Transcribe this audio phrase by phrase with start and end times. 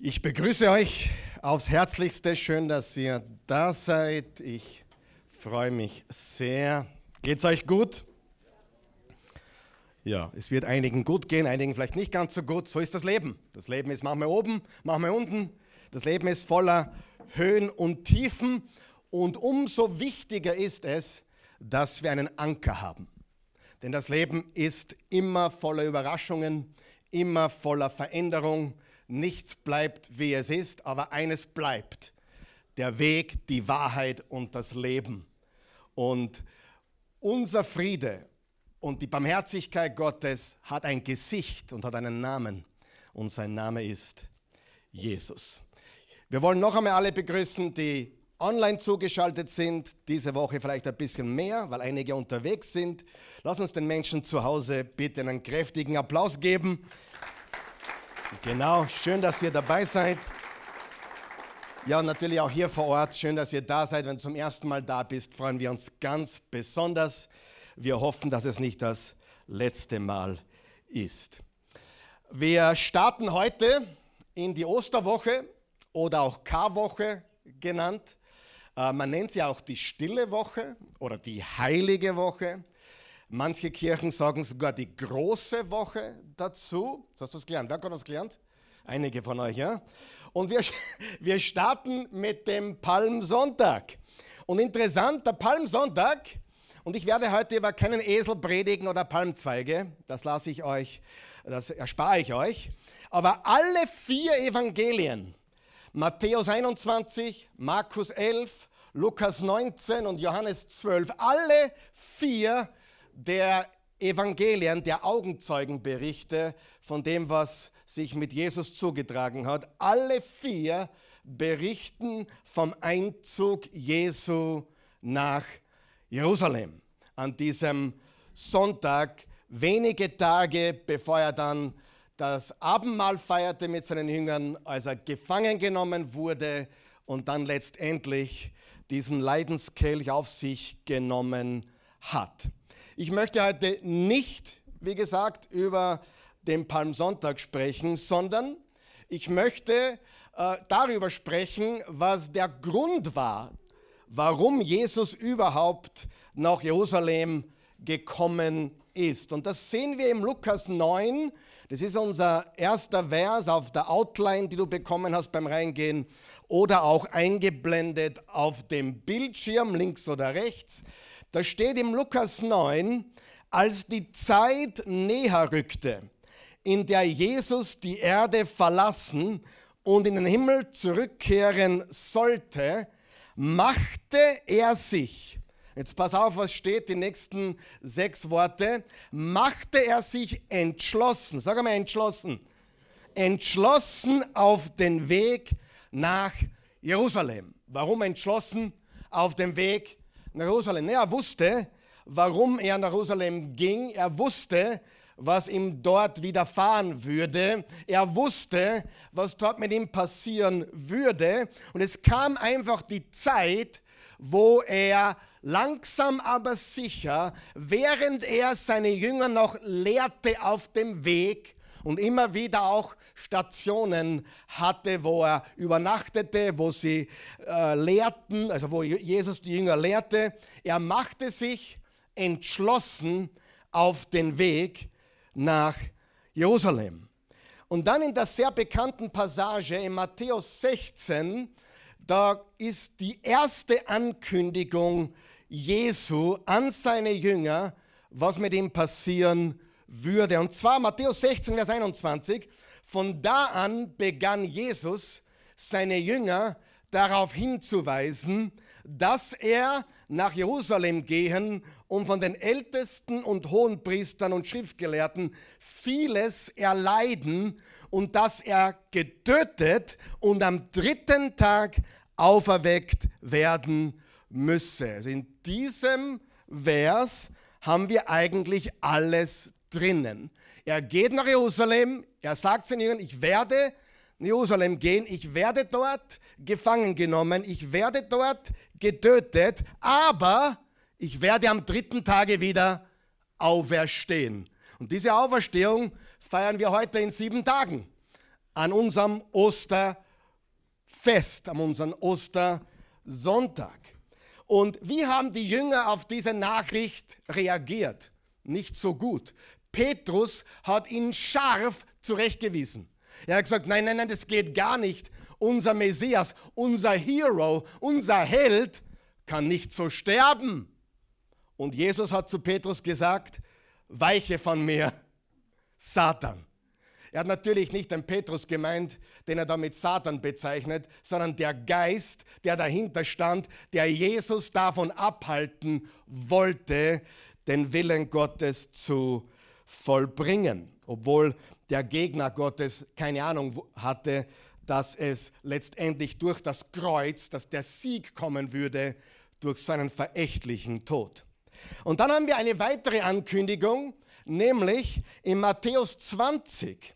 [0.00, 1.10] Ich begrüße euch
[1.42, 2.36] aufs Herzlichste.
[2.36, 4.38] Schön, dass ihr da seid.
[4.38, 4.84] Ich
[5.40, 6.86] freue mich sehr.
[7.22, 8.04] Geht's euch gut?
[10.04, 12.68] Ja, es wird einigen gut gehen, einigen vielleicht nicht ganz so gut.
[12.68, 13.40] So ist das Leben.
[13.54, 15.50] Das Leben ist manchmal oben, manchmal unten.
[15.90, 16.94] Das Leben ist voller
[17.34, 18.62] Höhen und Tiefen.
[19.10, 21.24] Und umso wichtiger ist es,
[21.58, 23.08] dass wir einen Anker haben.
[23.82, 26.72] Denn das Leben ist immer voller Überraschungen,
[27.10, 28.74] immer voller Veränderung
[29.08, 32.12] nichts bleibt, wie es ist, aber eines bleibt.
[32.76, 35.26] Der Weg, die Wahrheit und das Leben.
[35.94, 36.44] Und
[37.18, 38.26] unser Friede
[38.80, 42.64] und die Barmherzigkeit Gottes hat ein Gesicht und hat einen Namen.
[43.12, 44.22] Und sein Name ist
[44.92, 45.60] Jesus.
[46.28, 49.96] Wir wollen noch einmal alle begrüßen, die online zugeschaltet sind.
[50.06, 53.04] Diese Woche vielleicht ein bisschen mehr, weil einige unterwegs sind.
[53.42, 56.84] Lass uns den Menschen zu Hause bitte einen kräftigen Applaus geben.
[58.42, 60.18] Genau, schön, dass ihr dabei seid.
[61.86, 63.14] Ja, natürlich auch hier vor Ort.
[63.14, 64.04] Schön, dass ihr da seid.
[64.04, 67.30] Wenn du zum ersten Mal da bist, freuen wir uns ganz besonders.
[67.74, 69.14] Wir hoffen, dass es nicht das
[69.46, 70.38] letzte Mal
[70.88, 71.38] ist.
[72.30, 73.86] Wir starten heute
[74.34, 75.48] in die Osterwoche
[75.94, 77.22] oder auch Karwoche
[77.58, 78.02] genannt.
[78.76, 82.62] Äh, man nennt sie auch die stille Woche oder die heilige Woche.
[83.30, 87.06] Manche Kirchen sagen sogar die große Woche dazu.
[87.20, 87.68] hast du es gelernt?
[87.68, 88.38] Wer hat das gelernt?
[88.86, 89.82] Einige von euch, ja?
[90.32, 90.62] Und wir,
[91.20, 93.98] wir starten mit dem Palmsonntag.
[94.46, 96.30] Und interessant, der Palmsonntag,
[96.84, 101.02] und ich werde heute über keinen Esel predigen oder Palmzweige, das lasse ich euch,
[101.44, 102.70] das erspare ich euch.
[103.10, 105.34] Aber alle vier Evangelien,
[105.92, 112.70] Matthäus 21, Markus 11, Lukas 19 und Johannes 12, alle vier
[113.18, 119.68] der Evangelien, der Augenzeugenberichte von dem, was sich mit Jesus zugetragen hat.
[119.78, 120.88] Alle vier
[121.24, 124.62] berichten vom Einzug Jesu
[125.00, 125.44] nach
[126.08, 126.80] Jerusalem
[127.16, 127.92] an diesem
[128.32, 131.74] Sonntag, wenige Tage bevor er dann
[132.16, 136.68] das Abendmahl feierte mit seinen Jüngern, als er gefangen genommen wurde
[137.04, 138.52] und dann letztendlich
[138.90, 141.66] diesen Leidenskelch auf sich genommen
[142.00, 142.48] hat.
[143.00, 146.00] Ich möchte heute nicht, wie gesagt, über
[146.42, 148.56] den Palmsonntag sprechen, sondern
[149.08, 150.00] ich möchte
[150.36, 153.52] äh, darüber sprechen, was der Grund war,
[154.08, 157.44] warum Jesus überhaupt nach Jerusalem
[157.78, 159.32] gekommen ist.
[159.32, 161.30] Und das sehen wir im Lukas 9.
[161.68, 166.04] Das ist unser erster Vers auf der Outline, die du bekommen hast beim Reingehen
[166.48, 170.82] oder auch eingeblendet auf dem Bildschirm links oder rechts.
[171.30, 173.04] Da steht im Lukas 9,
[173.50, 176.02] als die Zeit näher rückte,
[176.62, 179.44] in der Jesus die Erde verlassen
[179.82, 182.88] und in den Himmel zurückkehren sollte,
[183.36, 185.38] machte er sich,
[185.76, 191.72] jetzt pass auf, was steht, die nächsten sechs Worte, machte er sich entschlossen, sag mal
[191.72, 192.40] entschlossen,
[193.14, 195.50] entschlossen auf den Weg
[195.90, 196.32] nach
[196.80, 197.54] Jerusalem.
[197.66, 198.72] Warum entschlossen
[199.10, 199.97] auf dem Weg
[200.38, 200.88] nach Jerusalem.
[200.88, 201.66] Er wusste,
[202.04, 203.90] warum er nach Jerusalem ging.
[203.90, 204.80] Er wusste,
[205.16, 207.64] was ihm dort widerfahren würde.
[207.86, 211.48] Er wusste, was dort mit ihm passieren würde.
[211.72, 213.82] Und es kam einfach die Zeit,
[214.18, 221.98] wo er langsam aber sicher, während er seine Jünger noch lehrte auf dem Weg, und
[221.98, 227.08] immer wieder auch Stationen hatte, wo er übernachtete, wo sie
[227.46, 230.34] äh, lehrten, also wo Jesus die Jünger lehrte.
[230.62, 231.78] Er machte sich
[232.14, 233.30] entschlossen
[233.70, 234.88] auf den Weg
[235.34, 235.76] nach
[236.34, 237.08] Jerusalem.
[237.68, 241.54] Und dann in der sehr bekannten Passage in Matthäus 16,
[241.98, 245.14] da ist die erste Ankündigung
[245.48, 247.74] Jesu an seine Jünger,
[248.10, 250.38] was mit ihm passieren wird würde.
[250.38, 252.48] Und zwar Matthäus 16, Vers 21.
[252.84, 255.22] Von da an begann Jesus,
[255.56, 256.56] seine Jünger
[256.90, 258.52] darauf hinzuweisen,
[258.84, 267.60] dass er nach Jerusalem gehen und von den Ältesten und Hohenpriestern und Schriftgelehrten vieles erleiden
[267.90, 271.76] und dass er getötet und am dritten Tag
[272.16, 274.94] auferweckt werden müsse.
[274.94, 276.20] Also in diesem
[276.50, 277.28] Vers
[277.60, 280.30] haben wir eigentlich alles drinnen.
[280.64, 283.72] Er geht nach Jerusalem, er sagt seinen Jüngern, ich werde
[284.18, 290.58] nach Jerusalem gehen, ich werde dort gefangen genommen, ich werde dort getötet, aber
[290.98, 292.86] ich werde am dritten Tage wieder
[293.38, 294.48] auferstehen.
[294.78, 297.88] Und diese Auferstehung feiern wir heute in sieben Tagen.
[298.58, 299.98] an unserem Osterfest,
[301.48, 303.78] an unserem Ostersonntag.
[304.46, 308.10] Und wie haben die Jünger auf diese Nachricht reagiert?
[308.42, 309.32] Nicht so gut.
[309.72, 312.88] Petrus hat ihn scharf zurechtgewiesen.
[313.26, 315.10] Er hat gesagt, nein, nein, nein, das geht gar nicht.
[315.38, 318.82] Unser Messias, unser Hero, unser Held
[319.26, 320.72] kann nicht so sterben.
[321.56, 323.40] Und Jesus hat zu Petrus gesagt,
[323.88, 324.92] weiche von mir,
[325.76, 326.44] Satan.
[327.10, 332.24] Er hat natürlich nicht den Petrus gemeint, den er damit Satan bezeichnet, sondern der Geist,
[332.44, 337.00] der dahinter stand, der Jesus davon abhalten wollte,
[337.46, 339.28] den Willen Gottes zu
[339.68, 340.72] vollbringen.
[340.86, 341.36] Obwohl
[341.68, 344.26] der Gegner Gottes keine Ahnung hatte,
[344.64, 348.96] dass es letztendlich durch das Kreuz, dass der Sieg kommen würde
[349.40, 351.24] durch seinen verächtlichen Tod.
[351.84, 353.94] Und dann haben wir eine weitere Ankündigung,
[354.24, 356.94] nämlich in Matthäus 20.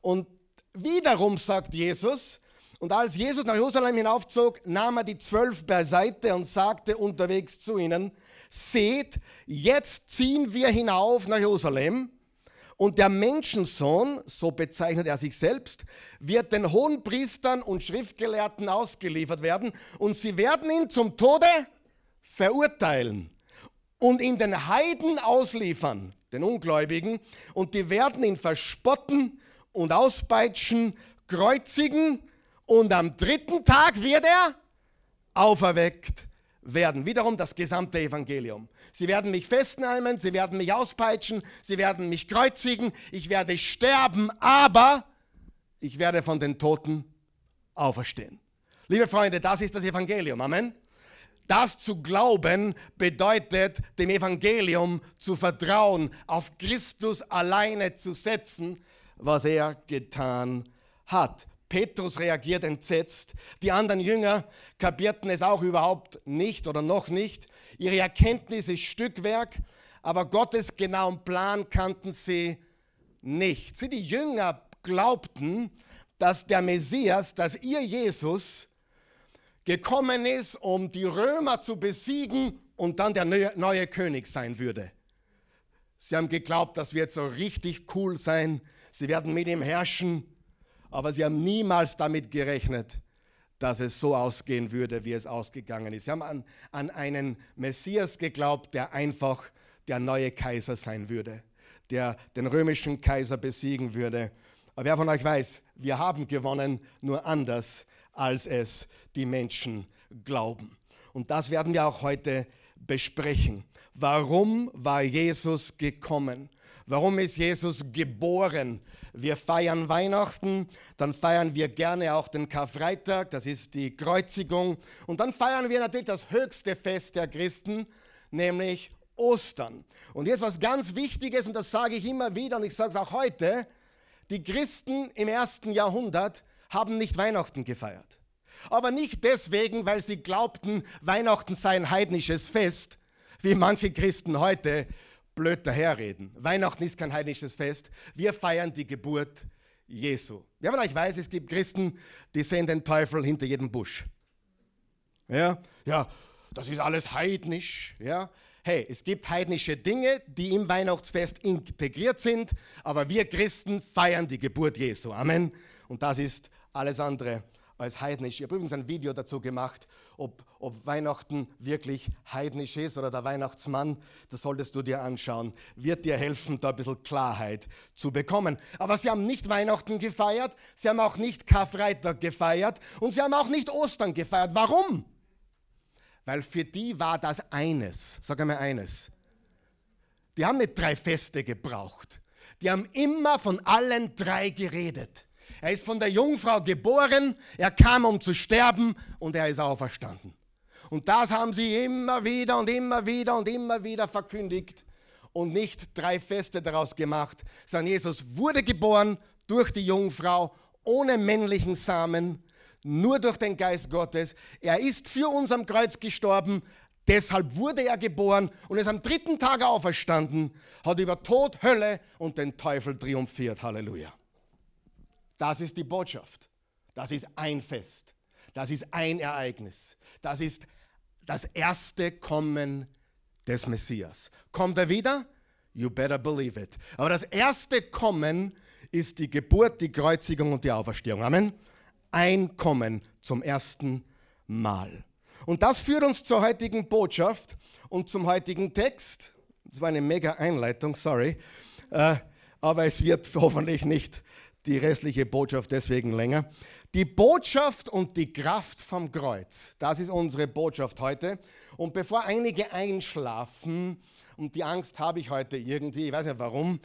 [0.00, 0.28] Und
[0.74, 2.40] wiederum sagt Jesus,
[2.82, 7.78] und als Jesus nach Jerusalem hinaufzog, nahm er die zwölf beiseite und sagte unterwegs zu
[7.78, 8.10] ihnen,
[8.48, 12.10] seht, jetzt ziehen wir hinauf nach Jerusalem.
[12.76, 15.84] Und der Menschensohn, so bezeichnet er sich selbst,
[16.18, 19.70] wird den hohen Priestern und Schriftgelehrten ausgeliefert werden.
[20.00, 21.46] Und sie werden ihn zum Tode
[22.20, 23.30] verurteilen
[24.00, 27.20] und in den Heiden ausliefern, den Ungläubigen,
[27.54, 29.40] und die werden ihn verspotten
[29.70, 30.94] und auspeitschen,
[31.28, 32.24] kreuzigen
[32.78, 34.54] und am dritten Tag wird er
[35.34, 36.26] auferweckt
[36.62, 37.04] werden.
[37.04, 38.68] Wiederum das gesamte Evangelium.
[38.92, 44.30] Sie werden mich festnehmen, sie werden mich auspeitschen, sie werden mich kreuzigen, ich werde sterben,
[44.40, 45.04] aber
[45.80, 47.04] ich werde von den Toten
[47.74, 48.40] auferstehen.
[48.88, 50.40] Liebe Freunde, das ist das Evangelium.
[50.40, 50.74] Amen.
[51.46, 58.78] Das zu glauben bedeutet, dem Evangelium zu vertrauen, auf Christus alleine zu setzen
[59.22, 60.68] was er getan
[61.06, 61.46] hat.
[61.72, 63.32] Petrus reagiert entsetzt.
[63.62, 64.44] Die anderen Jünger
[64.78, 67.46] kapierten es auch überhaupt nicht oder noch nicht.
[67.78, 69.56] Ihre Erkenntnis ist Stückwerk,
[70.02, 72.58] aber Gottes genauen Plan kannten sie
[73.22, 73.78] nicht.
[73.78, 75.70] Sie, die Jünger glaubten,
[76.18, 78.68] dass der Messias, dass ihr Jesus
[79.64, 84.92] gekommen ist, um die Römer zu besiegen und dann der neue König sein würde.
[85.96, 88.60] Sie haben geglaubt, das wird so richtig cool sein
[88.92, 90.24] sie werden mit ihm herrschen,
[90.92, 92.98] aber sie haben niemals damit gerechnet,
[93.58, 96.04] dass es so ausgehen würde, wie es ausgegangen ist.
[96.04, 99.44] Sie haben an, an einen Messias geglaubt, der einfach
[99.88, 101.42] der neue Kaiser sein würde,
[101.90, 104.30] der den römischen Kaiser besiegen würde.
[104.74, 109.86] Aber wer von euch weiß, wir haben gewonnen, nur anders, als es die Menschen
[110.24, 110.76] glauben.
[111.12, 112.46] Und das werden wir auch heute
[112.76, 113.64] besprechen.
[113.94, 116.48] Warum war Jesus gekommen?
[116.92, 118.78] Warum ist Jesus geboren?
[119.14, 120.68] Wir feiern Weihnachten,
[120.98, 124.76] dann feiern wir gerne auch den Karfreitag, das ist die Kreuzigung.
[125.06, 127.86] Und dann feiern wir natürlich das höchste Fest der Christen,
[128.30, 129.86] nämlich Ostern.
[130.12, 132.96] Und jetzt was ganz Wichtiges, und das sage ich immer wieder und ich sage es
[132.96, 133.66] auch heute,
[134.28, 138.18] die Christen im ersten Jahrhundert haben nicht Weihnachten gefeiert.
[138.68, 142.98] Aber nicht deswegen, weil sie glaubten, Weihnachten sei ein heidnisches Fest,
[143.40, 144.86] wie manche Christen heute
[145.34, 146.30] blöd daherreden.
[146.38, 147.90] Weihnachten ist kein heidnisches Fest.
[148.14, 149.44] Wir feiern die Geburt
[149.86, 150.42] Jesu.
[150.60, 151.94] Wer von euch weiß, es gibt Christen,
[152.34, 154.04] die sehen den Teufel hinter jedem Busch.
[155.28, 156.08] Ja, ja,
[156.52, 157.96] das ist alles heidnisch.
[157.98, 158.30] Ja,
[158.62, 162.52] hey, es gibt heidnische Dinge, die im Weihnachtsfest integriert sind,
[162.84, 165.12] aber wir Christen feiern die Geburt Jesu.
[165.12, 165.52] Amen.
[165.88, 167.42] Und das ist alles andere
[167.82, 168.36] als heidnisch.
[168.36, 169.86] Ich habe übrigens ein Video dazu gemacht,
[170.16, 173.96] ob, ob Weihnachten wirklich heidnisch ist oder der Weihnachtsmann.
[174.30, 175.52] Das solltest du dir anschauen.
[175.76, 178.56] Wird dir helfen, da ein bisschen Klarheit zu bekommen.
[178.78, 183.34] Aber sie haben nicht Weihnachten gefeiert, sie haben auch nicht Karfreitag gefeiert und sie haben
[183.34, 184.54] auch nicht Ostern gefeiert.
[184.54, 185.04] Warum?
[186.24, 188.18] Weil für die war das eines.
[188.22, 189.10] Sag einmal eines.
[190.36, 192.20] Die haben nicht drei Feste gebraucht.
[192.60, 195.26] Die haben immer von allen drei geredet.
[195.62, 200.34] Er ist von der Jungfrau geboren, er kam, um zu sterben und er ist auferstanden.
[200.90, 204.84] Und das haben sie immer wieder und immer wieder und immer wieder verkündigt
[205.32, 209.16] und nicht drei Feste daraus gemacht, sondern Jesus wurde geboren
[209.46, 210.52] durch die Jungfrau,
[210.82, 212.42] ohne männlichen Samen,
[212.82, 214.34] nur durch den Geist Gottes.
[214.60, 216.62] Er ist für uns am Kreuz gestorben,
[217.06, 220.52] deshalb wurde er geboren und ist am dritten Tag auferstanden,
[220.84, 223.62] hat über Tod, Hölle und den Teufel triumphiert.
[223.62, 224.12] Halleluja.
[225.42, 226.48] Das ist die Botschaft.
[226.94, 228.14] Das ist ein Fest.
[228.54, 229.96] Das ist ein Ereignis.
[230.20, 230.68] Das ist
[231.26, 232.86] das erste Kommen
[233.44, 234.30] des Messias.
[234.52, 235.26] Kommt er wieder?
[235.74, 236.78] You better believe it.
[236.96, 238.56] Aber das erste Kommen
[238.92, 241.24] ist die Geburt, die Kreuzigung und die Auferstehung.
[241.24, 241.52] Amen.
[242.12, 244.04] Einkommen zum ersten
[244.46, 245.02] Mal.
[245.44, 247.56] Und das führt uns zur heutigen Botschaft
[247.88, 249.34] und zum heutigen Text.
[249.64, 251.36] Das war eine mega Einleitung, sorry.
[251.90, 252.14] Äh,
[252.60, 254.22] aber es wird hoffentlich nicht
[254.66, 256.48] die restliche Botschaft deswegen länger.
[256.94, 261.38] Die Botschaft und die Kraft vom Kreuz, das ist unsere Botschaft heute.
[261.76, 263.98] Und bevor einige einschlafen,
[264.36, 266.80] und die Angst habe ich heute irgendwie, ich weiß nicht warum,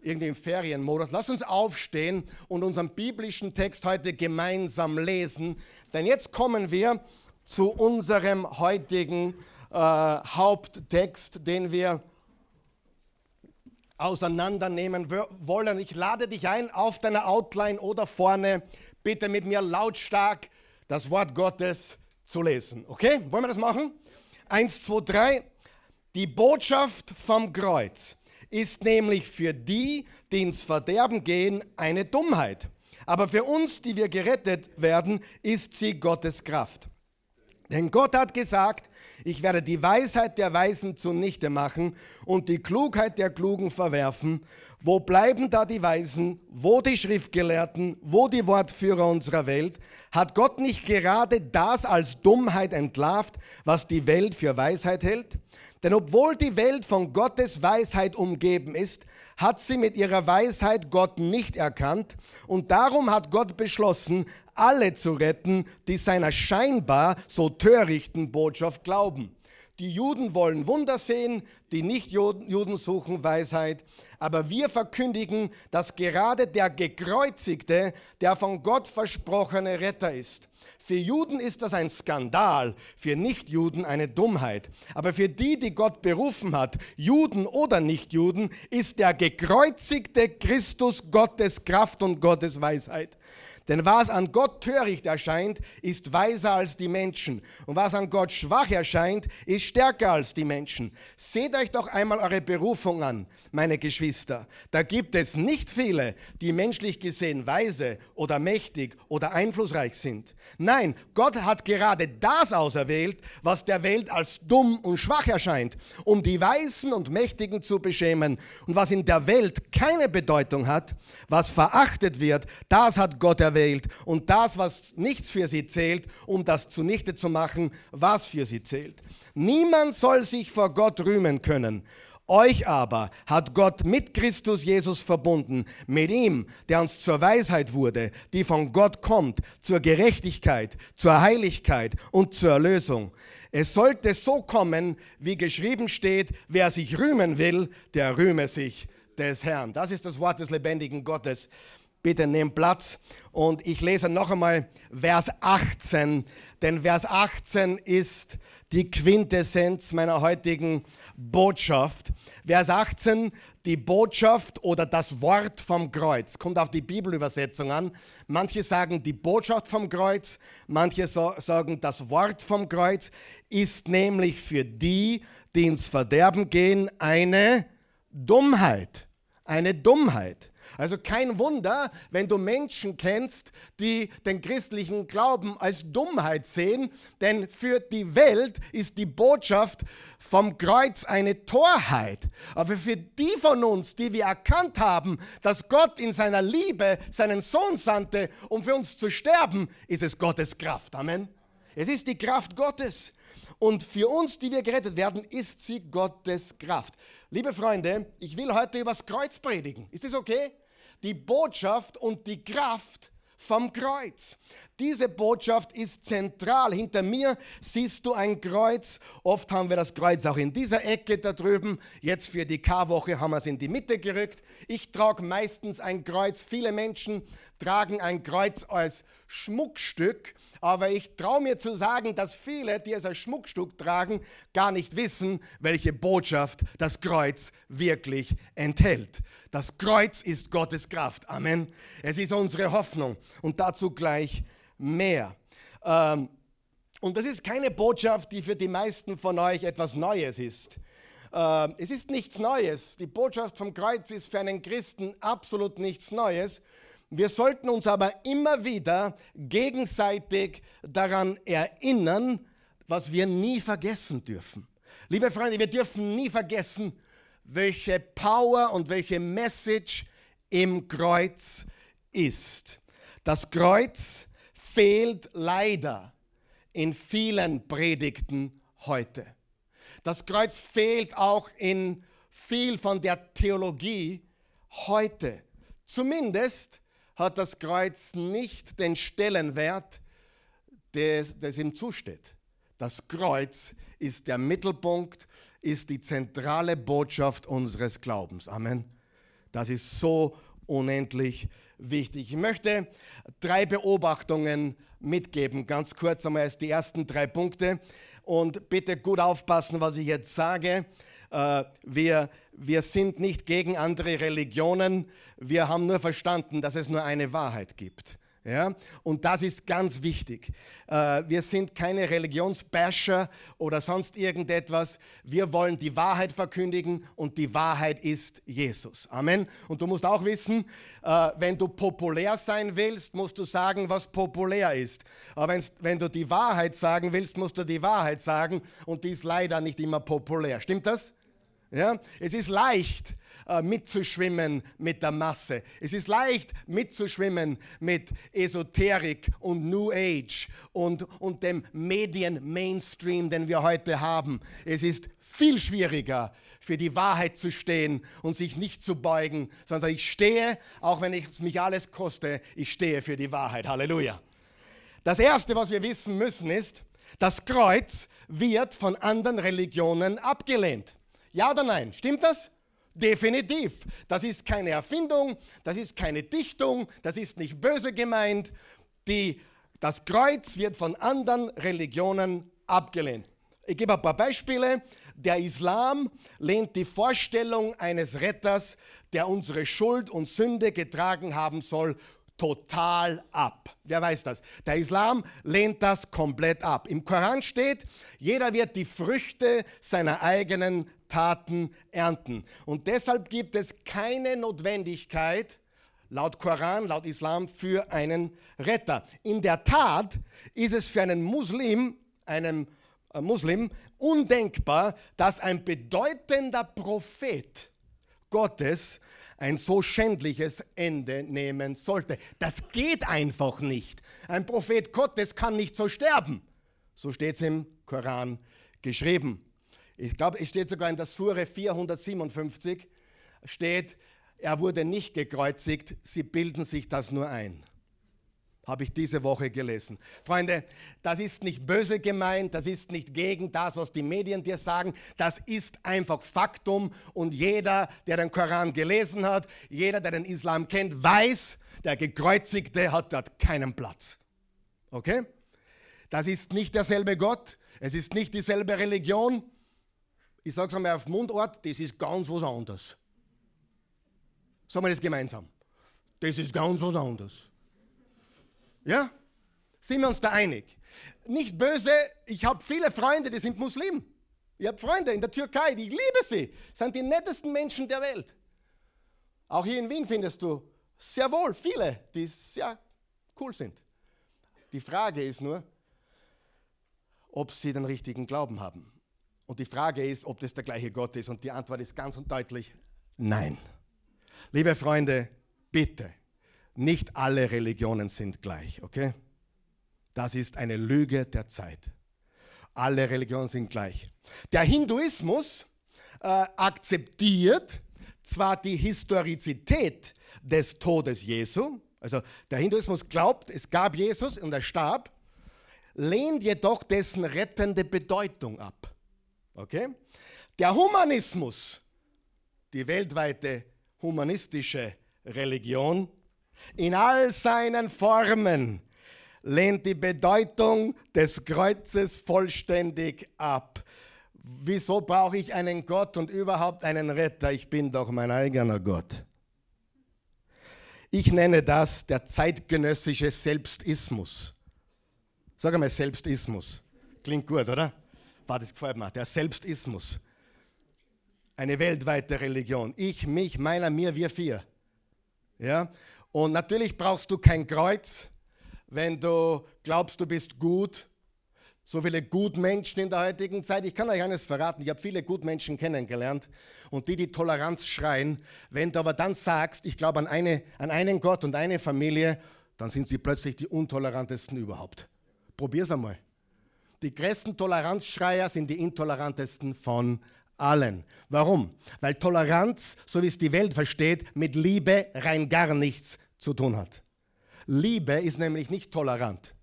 [0.00, 5.56] irgendwie im Ferienmodus, lass uns aufstehen und unseren biblischen Text heute gemeinsam lesen.
[5.92, 7.00] Denn jetzt kommen wir
[7.44, 9.34] zu unserem heutigen
[9.70, 12.02] äh, Haupttext, den wir
[13.98, 15.78] auseinandernehmen wollen.
[15.78, 18.62] Ich lade dich ein, auf deiner Outline oder vorne
[19.02, 20.48] bitte mit mir lautstark
[20.86, 22.84] das Wort Gottes zu lesen.
[22.88, 23.92] Okay, wollen wir das machen?
[24.48, 25.44] Eins, zwei, drei.
[26.14, 28.16] Die Botschaft vom Kreuz
[28.50, 32.68] ist nämlich für die, die ins Verderben gehen, eine Dummheit.
[33.04, 36.88] Aber für uns, die wir gerettet werden, ist sie Gottes Kraft.
[37.70, 38.88] Denn Gott hat gesagt,
[39.24, 44.42] ich werde die Weisheit der Weisen zunichte machen und die Klugheit der Klugen verwerfen.
[44.80, 46.38] Wo bleiben da die Weisen?
[46.50, 47.96] Wo die Schriftgelehrten?
[48.00, 49.78] Wo die Wortführer unserer Welt?
[50.12, 55.38] Hat Gott nicht gerade das als Dummheit entlarvt, was die Welt für Weisheit hält?
[55.82, 59.04] Denn obwohl die Welt von Gottes Weisheit umgeben ist,
[59.38, 62.16] hat sie mit ihrer Weisheit Gott nicht erkannt
[62.46, 69.34] und darum hat Gott beschlossen, alle zu retten, die seiner scheinbar so törichten Botschaft glauben.
[69.78, 73.84] Die Juden wollen Wunder sehen, die Nicht-Juden suchen Weisheit.
[74.18, 80.48] Aber wir verkündigen, dass gerade der Gekreuzigte der von Gott versprochene Retter ist.
[80.88, 84.70] Für Juden ist das ein Skandal, für Nichtjuden eine Dummheit.
[84.94, 91.62] Aber für die, die Gott berufen hat, Juden oder Nichtjuden, ist der gekreuzigte Christus Gottes
[91.62, 93.18] Kraft und Gottes Weisheit.
[93.68, 97.42] Denn was an Gott töricht erscheint, ist weiser als die Menschen.
[97.66, 100.90] Und was an Gott schwach erscheint, ist stärker als die Menschen.
[101.16, 104.46] Seht euch doch einmal eure Berufung an, meine Geschwister.
[104.70, 110.34] Da gibt es nicht viele, die menschlich gesehen weise oder mächtig oder einflussreich sind.
[110.56, 116.22] Nein, Gott hat gerade das auserwählt, was der Welt als dumm und schwach erscheint, um
[116.22, 118.38] die Weisen und Mächtigen zu beschämen.
[118.66, 120.94] Und was in der Welt keine Bedeutung hat,
[121.28, 126.06] was verachtet wird, das hat Gott erwählt erwählt und das, was nichts für sie zählt,
[126.26, 129.02] um das zunichte zu machen, was für sie zählt.
[129.34, 131.82] Niemand soll sich vor Gott rühmen können.
[132.30, 138.10] Euch aber hat Gott mit Christus Jesus verbunden, mit ihm, der uns zur Weisheit wurde,
[138.34, 143.12] die von Gott kommt, zur Gerechtigkeit, zur Heiligkeit und zur Erlösung.
[143.50, 149.42] Es sollte so kommen, wie geschrieben steht, wer sich rühmen will, der rühme sich des
[149.42, 149.72] Herrn.
[149.72, 151.48] Das ist das Wort des lebendigen Gottes.
[152.02, 152.98] Bitte nehmt Platz
[153.32, 156.24] und ich lese noch einmal Vers 18,
[156.62, 158.38] denn Vers 18 ist
[158.72, 160.84] die Quintessenz meiner heutigen
[161.16, 162.12] Botschaft.
[162.46, 163.32] Vers 18,
[163.64, 166.38] die Botschaft oder das Wort vom Kreuz.
[166.38, 167.90] Kommt auf die Bibelübersetzung an.
[168.26, 173.10] Manche sagen die Botschaft vom Kreuz, manche so, sagen das Wort vom Kreuz
[173.48, 175.22] ist nämlich für die,
[175.54, 177.66] die ins Verderben gehen, eine
[178.10, 179.08] Dummheit.
[179.44, 180.50] Eine Dummheit.
[180.78, 187.48] Also kein Wunder, wenn du Menschen kennst, die den christlichen Glauben als Dummheit sehen, denn
[187.48, 189.80] für die Welt ist die Botschaft
[190.20, 192.28] vom Kreuz eine Torheit.
[192.54, 197.40] Aber für die von uns, die wir erkannt haben, dass Gott in seiner Liebe seinen
[197.40, 200.94] Sohn sandte, um für uns zu sterben, ist es Gottes Kraft.
[200.94, 201.26] Amen.
[201.74, 203.12] Es ist die Kraft Gottes.
[203.58, 206.94] Und für uns, die wir gerettet werden, ist sie Gottes Kraft.
[207.30, 209.88] Liebe Freunde, ich will heute übers Kreuz predigen.
[209.90, 210.52] Ist das okay?
[211.02, 214.36] Die Botschaft und die Kraft vom Kreuz.
[214.78, 216.72] Diese Botschaft ist zentral.
[216.72, 219.00] Hinter mir siehst du ein Kreuz.
[219.24, 221.78] Oft haben wir das Kreuz auch in dieser Ecke da drüben.
[222.00, 224.42] Jetzt für die K-Woche haben wir es in die Mitte gerückt.
[224.68, 226.44] Ich trage meistens ein Kreuz.
[226.44, 227.22] Viele Menschen
[227.58, 230.34] tragen ein Kreuz als Schmuckstück.
[230.60, 234.20] Aber ich traue mir zu sagen, dass viele, die es als Schmuckstück tragen,
[234.54, 239.22] gar nicht wissen, welche Botschaft das Kreuz wirklich enthält.
[239.50, 241.28] Das Kreuz ist Gottes Kraft.
[241.28, 241.72] Amen.
[242.02, 243.16] Es ist unsere Hoffnung.
[243.42, 244.44] Und dazu gleich
[244.78, 245.36] mehr.
[245.84, 246.28] Ähm,
[247.00, 250.78] und das ist keine Botschaft, die für die meisten von euch etwas Neues ist.
[251.32, 252.96] Ähm, es ist nichts Neues.
[252.96, 256.62] Die Botschaft vom Kreuz ist für einen Christen absolut nichts Neues.
[257.10, 262.40] Wir sollten uns aber immer wieder gegenseitig daran erinnern,
[262.86, 264.66] was wir nie vergessen dürfen.
[265.08, 266.92] Liebe Freunde, wir dürfen nie vergessen,
[267.44, 270.04] welche Power und welche Message
[270.50, 271.64] im Kreuz
[272.12, 272.80] ist.
[273.24, 274.27] Das Kreuz
[274.78, 276.12] fehlt leider
[276.72, 279.26] in vielen Predigten heute.
[280.04, 284.22] Das Kreuz fehlt auch in viel von der Theologie
[284.70, 285.42] heute.
[285.84, 286.80] Zumindest
[287.16, 290.00] hat das Kreuz nicht den Stellenwert,
[290.94, 292.36] der ihm zusteht.
[292.76, 295.26] Das Kreuz ist der Mittelpunkt,
[295.60, 298.46] ist die zentrale Botschaft unseres Glaubens.
[298.46, 298.84] Amen.
[299.50, 302.30] Das ist so unendlich wichtig.
[302.30, 302.86] Ich möchte
[303.40, 307.80] drei Beobachtungen mitgeben, ganz kurz einmal als die ersten drei Punkte.
[308.22, 310.84] Und bitte gut aufpassen, was ich jetzt sage.
[311.30, 315.10] Äh, wir, wir sind nicht gegen andere Religionen.
[315.38, 318.17] Wir haben nur verstanden, dass es nur eine Wahrheit gibt.
[318.44, 318.74] Ja?
[319.02, 320.52] Und das ist ganz wichtig.
[320.86, 323.28] Äh, wir sind keine Religionsbasher
[323.58, 324.98] oder sonst irgendetwas.
[325.22, 329.06] Wir wollen die Wahrheit verkündigen und die Wahrheit ist Jesus.
[329.10, 329.46] Amen.
[329.68, 330.64] Und du musst auch wissen,
[331.02, 335.04] äh, wenn du populär sein willst, musst du sagen, was populär ist.
[335.34, 339.24] Aber wenn du die Wahrheit sagen willst, musst du die Wahrheit sagen und die ist
[339.24, 340.60] leider nicht immer populär.
[340.60, 341.12] Stimmt das?
[341.70, 341.98] Ja?
[342.20, 345.62] Es ist leicht äh, mitzuschwimmen mit der Masse.
[345.80, 353.62] Es ist leicht mitzuschwimmen mit Esoterik und New Age und, und dem Medien-Mainstream, den wir
[353.62, 354.40] heute haben.
[354.64, 359.90] Es ist viel schwieriger, für die Wahrheit zu stehen und sich nicht zu beugen, sondern
[359.90, 363.66] ich stehe, auch wenn es mich alles koste, ich stehe für die Wahrheit.
[363.66, 364.20] Halleluja.
[365.04, 366.82] Das Erste, was wir wissen müssen, ist,
[367.18, 370.94] das Kreuz wird von anderen Religionen abgelehnt.
[371.32, 371.92] Ja oder nein?
[371.92, 372.50] Stimmt das?
[372.94, 373.84] Definitiv.
[374.08, 378.52] Das ist keine Erfindung, das ist keine Dichtung, das ist nicht böse gemeint.
[379.06, 379.40] Die,
[379.78, 383.28] das Kreuz wird von anderen Religionen abgelehnt.
[383.66, 384.82] Ich gebe ein paar Beispiele.
[385.14, 388.76] Der Islam lehnt die Vorstellung eines Retters,
[389.12, 391.96] der unsere Schuld und Sünde getragen haben soll,
[392.38, 393.76] total ab.
[393.84, 394.42] Wer weiß das?
[394.64, 396.88] Der Islam lehnt das komplett ab.
[396.88, 397.84] Im Koran steht,
[398.18, 402.44] jeder wird die Früchte seiner eigenen Taten ernten.
[402.64, 405.58] Und deshalb gibt es keine Notwendigkeit,
[406.10, 409.04] laut Koran, laut Islam, für einen Retter.
[409.22, 410.18] In der Tat
[410.54, 412.68] ist es für einen Muslim, einem
[413.14, 417.70] äh, Muslim, undenkbar, dass ein bedeutender Prophet
[418.30, 419.00] Gottes
[419.38, 422.18] ein so schändliches Ende nehmen sollte.
[422.38, 424.02] Das geht einfach nicht.
[424.26, 426.42] Ein Prophet Gottes kann nicht so sterben.
[426.94, 428.38] So steht es im Koran
[428.82, 429.44] geschrieben.
[429.96, 432.86] Ich glaube, es steht sogar in der Sure 457,
[433.44, 433.96] steht,
[434.38, 437.64] er wurde nicht gekreuzigt, sie bilden sich das nur ein.
[438.68, 439.98] Habe ich diese Woche gelesen.
[440.22, 440.62] Freunde,
[441.00, 444.92] das ist nicht böse gemeint, das ist nicht gegen das, was die Medien dir sagen,
[445.16, 450.68] das ist einfach Faktum und jeder, der den Koran gelesen hat, jeder, der den Islam
[450.68, 454.18] kennt, weiß, der Gekreuzigte hat dort keinen Platz.
[454.90, 455.24] Okay?
[456.10, 459.42] Das ist nicht derselbe Gott, es ist nicht dieselbe Religion,
[460.44, 462.98] ich sage es einmal auf Mundort, das ist ganz was anderes.
[464.66, 465.48] Sagen wir das gemeinsam.
[466.20, 467.48] Das ist ganz was anderes.
[468.84, 469.10] Ja?
[469.80, 470.76] Sind wir uns da einig?
[471.26, 471.92] Nicht böse,
[472.26, 474.04] ich habe viele Freunde, die sind Muslim.
[474.58, 476.52] Ich habe Freunde in der Türkei, die ich liebe sie.
[476.72, 478.34] Sind die nettesten Menschen der Welt.
[479.46, 480.62] Auch hier in Wien findest du
[480.96, 482.78] sehr wohl viele, die sehr
[483.40, 483.80] cool sind.
[484.72, 485.62] Die Frage ist nur,
[487.30, 488.90] ob sie den richtigen Glauben haben.
[489.46, 491.28] Und die Frage ist, ob das der gleiche Gott ist.
[491.28, 492.74] Und die Antwort ist ganz und deutlich
[493.16, 493.56] nein.
[494.52, 495.28] Liebe Freunde,
[495.70, 496.12] bitte,
[496.78, 499.12] nicht alle Religionen sind gleich, okay?
[500.14, 501.90] Das ist eine Lüge der Zeit.
[502.72, 504.08] Alle Religionen sind gleich.
[504.52, 505.66] Der Hinduismus
[506.20, 507.80] äh, akzeptiert
[508.22, 514.62] zwar die Historizität des Todes Jesu, also der Hinduismus glaubt, es gab Jesus und er
[514.62, 515.10] starb,
[515.94, 518.94] lehnt jedoch dessen rettende Bedeutung ab.
[519.54, 519.88] Okay?
[520.58, 521.80] Der Humanismus,
[522.72, 523.64] die weltweite
[524.00, 526.08] humanistische Religion,
[526.76, 528.80] in all seinen Formen
[529.42, 533.82] lehnt die Bedeutung des Kreuzes vollständig ab.
[534.42, 537.52] Wieso brauche ich einen Gott und überhaupt einen Retter?
[537.52, 539.24] Ich bin doch mein eigener Gott.
[541.10, 544.54] Ich nenne das der zeitgenössische Selbstismus.
[545.56, 546.82] Sag einmal Selbstismus.
[547.22, 547.92] Klingt gut, oder?
[548.46, 549.10] War das gefällt mir.
[549.10, 550.20] Der Selbstismus.
[551.56, 552.94] Eine weltweite Religion.
[552.96, 554.62] Ich, mich, meiner, mir, wir vier.
[555.58, 555.90] Ja?
[556.32, 558.28] Und natürlich brauchst du kein Kreuz,
[558.88, 561.06] wenn du glaubst, du bist gut.
[561.84, 563.86] So viele Gutmenschen in der heutigen Zeit.
[563.86, 566.50] Ich kann euch eines verraten, ich habe viele Gutmenschen kennengelernt
[566.90, 570.90] und die, die Toleranz schreien, wenn du aber dann sagst, ich glaube an, eine, an
[570.90, 572.38] einen Gott und eine Familie,
[572.76, 575.08] dann sind sie plötzlich die untolerantesten überhaupt.
[575.56, 576.18] Probier's einmal.
[577.00, 580.20] Die größten Toleranzschreier sind die intolerantesten von
[580.58, 581.04] allen.
[581.28, 581.74] Warum?
[582.00, 586.76] Weil Toleranz, so wie es die Welt versteht, mit Liebe rein gar nichts zu tun
[586.76, 587.02] hat.
[587.66, 589.54] Liebe ist nämlich nicht tolerant.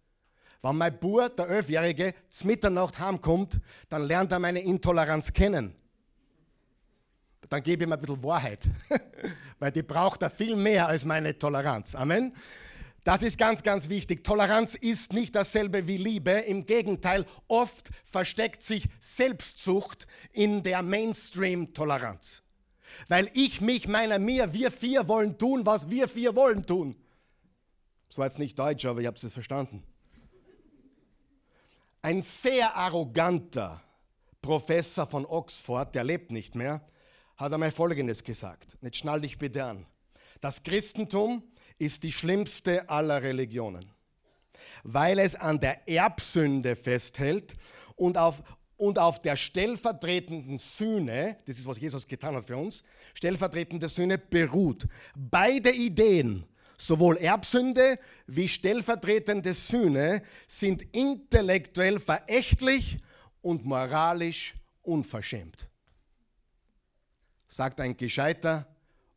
[0.62, 5.76] Wenn mein Bub, der Elfjährige, zu Mitternacht heimkommt, dann lernt er meine Intoleranz kennen.
[7.50, 8.64] Dann gebe ich ihm ein bisschen Wahrheit,
[9.60, 11.94] weil die braucht er viel mehr als meine Toleranz.
[11.94, 12.34] Amen.
[13.06, 14.24] Das ist ganz, ganz wichtig.
[14.24, 16.32] Toleranz ist nicht dasselbe wie Liebe.
[16.32, 22.42] Im Gegenteil, oft versteckt sich Selbstsucht in der Mainstream-Toleranz.
[23.08, 26.96] Weil ich, mich, meiner, mir, wir vier wollen tun, was wir vier wollen tun.
[28.10, 29.84] Das war jetzt nicht Deutsch, aber ich habe es verstanden.
[32.02, 33.84] Ein sehr arroganter
[34.42, 36.82] Professor von Oxford, der lebt nicht mehr,
[37.38, 38.80] hat einmal Folgendes gesagt.
[38.82, 39.86] Jetzt schnall dich bitte an.
[40.42, 41.44] Das Christentum
[41.78, 43.86] ist die schlimmste aller Religionen,
[44.84, 47.56] weil es an der Erbsünde festhält
[47.96, 48.42] und auf,
[48.78, 52.84] und auf der stellvertretenden Sühne, das ist, was Jesus getan hat für uns,
[53.14, 54.88] stellvertretende Sühne beruht.
[55.16, 56.46] Beide Ideen,
[56.78, 62.98] sowohl Erbsünde wie stellvertretende Sühne, sind intellektuell verächtlich
[63.42, 65.70] und moralisch unverschämt,
[67.48, 68.68] sagt ein gescheiter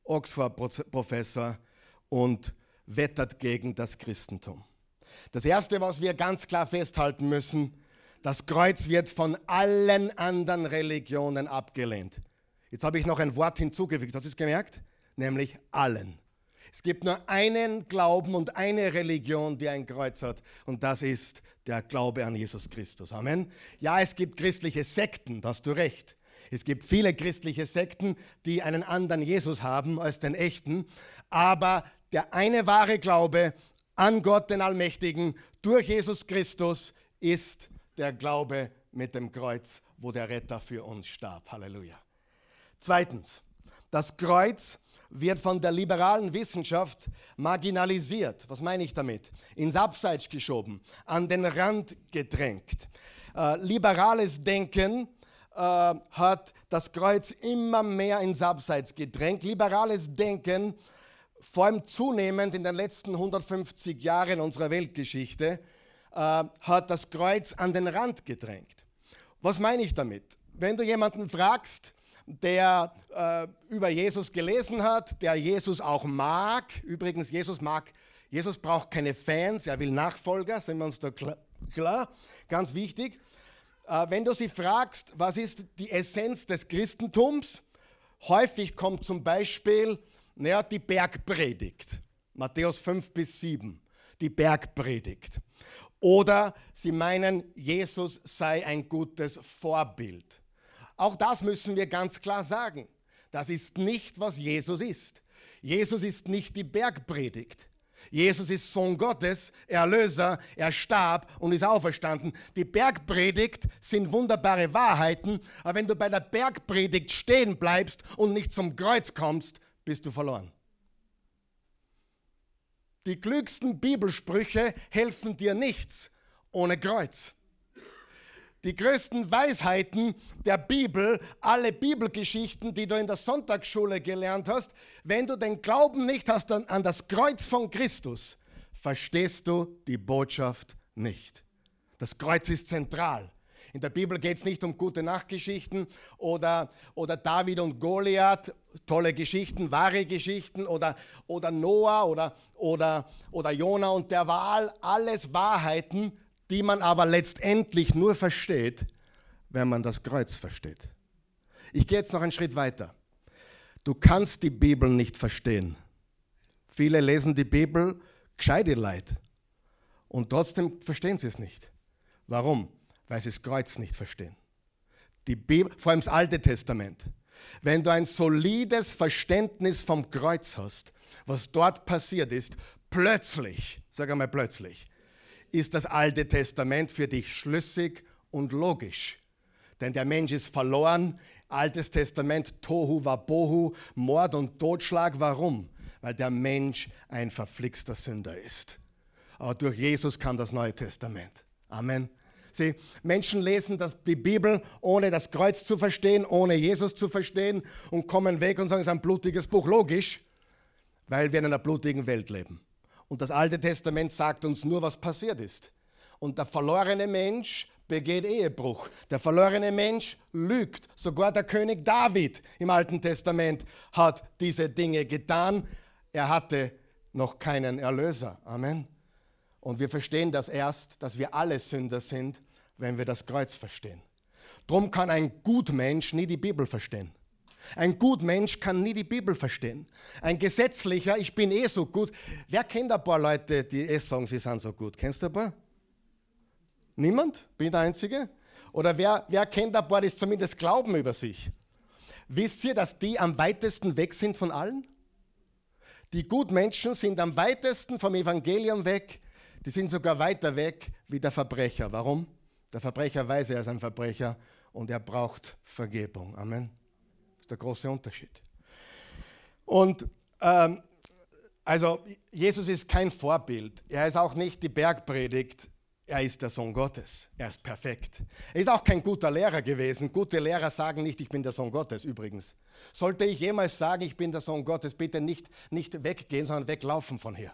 [0.05, 1.59] Oxford-Professor
[2.09, 2.55] und
[2.87, 4.65] wettert gegen das Christentum.
[5.33, 7.75] Das Erste, was wir ganz klar festhalten müssen,
[8.23, 12.21] das Kreuz wird von allen anderen Religionen abgelehnt.
[12.71, 14.81] Jetzt habe ich noch ein Wort hinzugefügt, hast du es gemerkt?
[15.17, 16.19] Nämlich allen.
[16.73, 21.43] Es gibt nur einen Glauben und eine Religion, die ein Kreuz hat, und das ist
[21.67, 23.13] der Glaube an Jesus Christus.
[23.13, 23.51] Amen.
[23.81, 26.17] Ja, es gibt christliche Sekten, da hast du recht.
[26.51, 28.17] Es gibt viele christliche Sekten,
[28.47, 30.87] die einen anderen Jesus haben als den echten,
[31.31, 33.55] aber der eine wahre Glaube
[33.95, 40.29] an Gott, den Allmächtigen, durch Jesus Christus ist der Glaube mit dem Kreuz, wo der
[40.29, 41.51] Retter für uns starb.
[41.51, 41.99] Halleluja.
[42.79, 43.43] Zweitens,
[43.91, 44.79] das Kreuz
[45.11, 48.45] wird von der liberalen Wissenschaft marginalisiert.
[48.49, 49.31] Was meine ich damit?
[49.57, 52.89] Ins Abseits geschoben, an den Rand gedrängt.
[53.35, 55.09] Äh, liberales Denken
[55.55, 59.43] äh, hat das Kreuz immer mehr ins Abseits gedrängt.
[59.43, 60.75] Liberales Denken
[61.41, 65.61] vor allem zunehmend in den letzten 150 Jahren unserer Weltgeschichte,
[66.13, 68.85] äh, hat das Kreuz an den Rand gedrängt.
[69.41, 70.37] Was meine ich damit?
[70.53, 71.95] Wenn du jemanden fragst,
[72.27, 77.93] der äh, über Jesus gelesen hat, der Jesus auch mag, übrigens, Jesus mag,
[78.31, 81.39] Jesus braucht keine Fans, er will Nachfolger, sind wir uns da klar?
[81.73, 82.09] klar?
[82.49, 83.19] Ganz wichtig.
[83.87, 87.63] Äh, wenn du sie fragst, was ist die Essenz des Christentums,
[88.29, 89.99] häufig kommt zum Beispiel
[90.39, 92.01] naja, die Bergpredigt.
[92.35, 93.81] Matthäus 5 bis 7.
[94.21, 95.41] Die Bergpredigt.
[96.01, 100.41] Oder sie meinen, Jesus sei ein gutes Vorbild.
[100.97, 102.89] Auch das müssen wir ganz klar sagen.
[103.31, 105.23] Das ist nicht, was Jesus ist.
[105.61, 107.69] Jesus ist nicht die Bergpredigt.
[108.11, 112.33] Jesus ist Sohn Gottes, Erlöser, er starb und ist auferstanden.
[112.55, 118.53] Die Bergpredigt sind wunderbare Wahrheiten, aber wenn du bei der Bergpredigt stehen bleibst und nicht
[118.53, 120.53] zum Kreuz kommst, bist du verloren.
[123.07, 126.11] Die klügsten Bibelsprüche helfen dir nichts
[126.53, 127.35] ohne Kreuz.
[128.65, 134.75] Die größten Weisheiten der Bibel, alle Bibelgeschichten, die du in der Sonntagsschule gelernt hast,
[135.05, 138.37] wenn du den Glauben nicht hast an das Kreuz von Christus,
[138.75, 141.43] verstehst du die Botschaft nicht.
[141.97, 143.33] Das Kreuz ist zentral.
[143.73, 148.55] In der Bibel geht es nicht um gute Nachtgeschichten oder, oder David und Goliath,
[148.87, 154.73] tolle Geschichten, wahre Geschichten oder, oder Noah oder, oder, oder Jona und der Wahl.
[154.81, 156.13] Alles Wahrheiten,
[156.51, 158.87] die man aber letztendlich nur versteht,
[159.51, 160.89] wenn man das Kreuz versteht.
[161.73, 162.95] Ich gehe jetzt noch einen Schritt weiter.
[163.85, 165.77] Du kannst die Bibel nicht verstehen.
[166.69, 168.01] Viele lesen die Bibel
[168.37, 169.17] gescheite Leid
[170.09, 171.71] und trotzdem verstehen sie es nicht.
[172.27, 172.69] Warum?
[173.09, 174.37] Weil sie das Kreuz nicht verstehen.
[175.27, 177.05] Die Bibel, vor allem das Alte Testament.
[177.63, 180.93] Wenn du ein solides Verständnis vom Kreuz hast,
[181.27, 182.57] was dort passiert ist,
[182.91, 184.87] plötzlich, sag einmal plötzlich,
[185.53, 189.19] ist das Alte Testament für dich schlüssig und logisch.
[189.81, 191.19] Denn der Mensch ist verloren.
[191.49, 195.19] Altes Testament, Tohu Wabohu, Mord und Totschlag.
[195.19, 195.69] Warum?
[196.01, 198.79] Weil der Mensch ein verflixter Sünder ist.
[199.39, 201.45] Aber durch Jesus kam das Neue Testament.
[201.69, 202.11] Amen.
[202.59, 207.63] Sie, Menschen lesen das, die Bibel, ohne das Kreuz zu verstehen, ohne Jesus zu verstehen
[207.91, 209.67] und kommen weg und sagen, es ist ein blutiges Buch.
[209.67, 210.21] Logisch,
[211.07, 212.61] weil wir in einer blutigen Welt leben.
[213.09, 215.73] Und das Alte Testament sagt uns nur, was passiert ist.
[216.19, 218.89] Und der verlorene Mensch begeht Ehebruch.
[219.11, 220.89] Der verlorene Mensch lügt.
[220.95, 225.67] Sogar der König David im Alten Testament hat diese Dinge getan.
[226.13, 226.73] Er hatte
[227.13, 228.39] noch keinen Erlöser.
[228.45, 228.87] Amen.
[229.61, 232.41] Und wir verstehen das erst, dass wir alle Sünder sind,
[232.79, 234.01] wenn wir das Kreuz verstehen.
[234.67, 237.13] Drum kann ein Gutmensch nie die Bibel verstehen.
[237.77, 239.87] Ein Gutmensch kann nie die Bibel verstehen.
[240.23, 242.13] Ein gesetzlicher, ich bin eh so gut.
[242.49, 244.97] Wer kennt ein paar Leute, die eh sagen, sie sind so gut?
[244.97, 245.53] Kennst du ein paar?
[246.97, 247.45] Niemand?
[247.57, 248.29] Bin ich der Einzige?
[248.73, 251.51] Oder wer, wer kennt ein paar, die zumindest glauben über sich?
[252.29, 254.87] Wisst ihr, dass die am weitesten weg sind von allen?
[256.13, 259.21] Die Gutmenschen sind am weitesten vom Evangelium weg.
[259.65, 261.93] Die sind sogar weiter weg wie der Verbrecher.
[261.93, 262.27] Warum?
[262.73, 264.37] Der Verbrecher weiß, er ist ein Verbrecher
[264.73, 266.37] und er braucht Vergebung.
[266.37, 266.71] Amen.
[267.37, 268.43] Das ist der große Unterschied.
[269.65, 270.07] Und
[270.41, 270.83] ähm,
[271.65, 272.01] also
[272.31, 273.85] Jesus ist kein Vorbild.
[273.89, 275.69] Er ist auch nicht die Bergpredigt.
[276.07, 277.29] Er ist der Sohn Gottes.
[277.37, 278.23] Er ist perfekt.
[278.55, 280.11] Er ist auch kein guter Lehrer gewesen.
[280.11, 282.57] Gute Lehrer sagen nicht, ich bin der Sohn Gottes übrigens.
[282.95, 287.19] Sollte ich jemals sagen, ich bin der Sohn Gottes, bitte nicht, nicht weggehen, sondern weglaufen
[287.19, 287.53] von hier.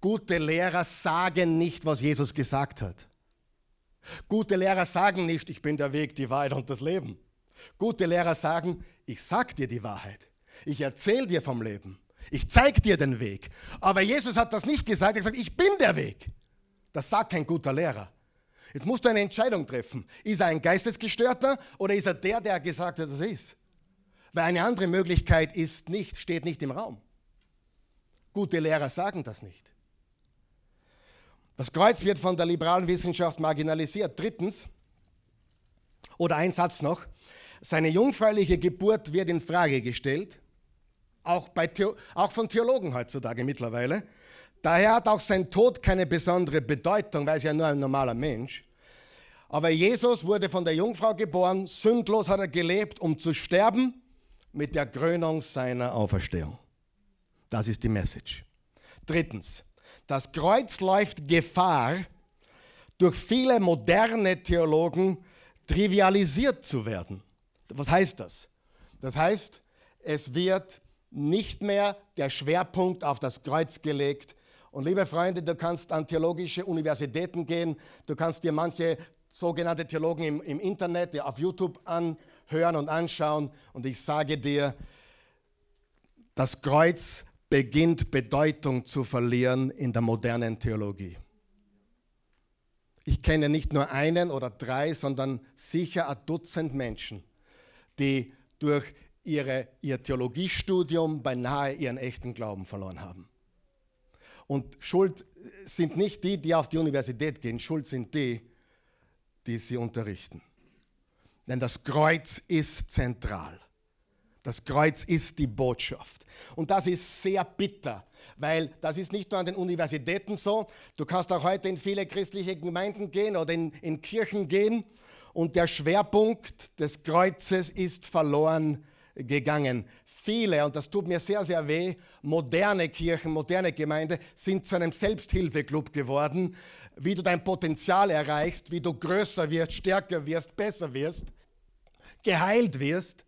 [0.00, 3.06] Gute Lehrer sagen nicht, was Jesus gesagt hat.
[4.28, 7.18] Gute Lehrer sagen nicht, ich bin der Weg, die Wahrheit und das Leben.
[7.78, 10.28] Gute Lehrer sagen, ich sag dir die Wahrheit.
[10.64, 11.98] Ich erzähle dir vom Leben.
[12.30, 13.50] Ich zeige dir den Weg.
[13.80, 15.16] Aber Jesus hat das nicht gesagt.
[15.16, 16.30] Er hat gesagt, ich bin der Weg.
[16.92, 18.10] Das sagt kein guter Lehrer.
[18.72, 20.06] Jetzt musst du eine Entscheidung treffen.
[20.24, 23.56] Ist er ein Geistesgestörter oder ist er der, der gesagt hat, dass er ist?
[24.32, 27.00] Weil eine andere Möglichkeit ist nicht, steht nicht im Raum.
[28.32, 29.73] Gute Lehrer sagen das nicht.
[31.56, 34.18] Das Kreuz wird von der liberalen Wissenschaft marginalisiert.
[34.18, 34.66] Drittens,
[36.18, 37.06] oder ein Satz noch,
[37.60, 40.40] seine jungfräuliche Geburt wird in Frage gestellt,
[41.22, 41.70] auch, bei,
[42.14, 44.02] auch von Theologen heutzutage mittlerweile.
[44.60, 48.64] Daher hat auch sein Tod keine besondere Bedeutung, weil er ja nur ein normaler Mensch.
[49.48, 54.02] Aber Jesus wurde von der Jungfrau geboren, sündlos hat er gelebt, um zu sterben
[54.52, 56.58] mit der Krönung seiner Auferstehung.
[57.50, 58.44] Das ist die Message.
[59.06, 59.62] Drittens,
[60.06, 61.96] das Kreuz läuft Gefahr,
[62.98, 65.18] durch viele moderne Theologen
[65.66, 67.22] trivialisiert zu werden.
[67.68, 68.48] Was heißt das?
[69.00, 69.60] Das heißt,
[70.00, 74.34] es wird nicht mehr der Schwerpunkt auf das Kreuz gelegt,
[74.74, 80.24] und liebe Freunde, du kannst an theologische Universitäten gehen, du kannst dir manche sogenannte Theologen
[80.24, 83.52] im, im Internet, auf YouTube anhören und anschauen.
[83.72, 84.74] Und ich sage dir,
[86.34, 91.16] das Kreuz beginnt Bedeutung zu verlieren in der modernen Theologie.
[93.04, 97.22] Ich kenne nicht nur einen oder drei, sondern sicher ein Dutzend Menschen,
[97.98, 103.28] die durch ihre, ihr Theologiestudium beinahe ihren echten Glauben verloren haben.
[104.46, 105.24] Und Schuld
[105.64, 108.40] sind nicht die, die auf die Universität gehen, Schuld sind die,
[109.46, 110.42] die sie unterrichten.
[111.46, 113.60] Denn das Kreuz ist zentral.
[114.44, 116.26] Das Kreuz ist die Botschaft.
[116.54, 120.68] Und das ist sehr bitter, weil das ist nicht nur an den Universitäten so.
[120.96, 124.84] Du kannst auch heute in viele christliche Gemeinden gehen oder in, in Kirchen gehen
[125.32, 129.86] und der Schwerpunkt des Kreuzes ist verloren gegangen.
[130.04, 134.92] Viele, und das tut mir sehr, sehr weh, moderne Kirchen, moderne Gemeinde sind zu einem
[134.92, 136.54] Selbsthilfeclub geworden,
[136.96, 141.28] wie du dein Potenzial erreichst, wie du größer wirst, stärker wirst, besser wirst,
[142.22, 143.24] geheilt wirst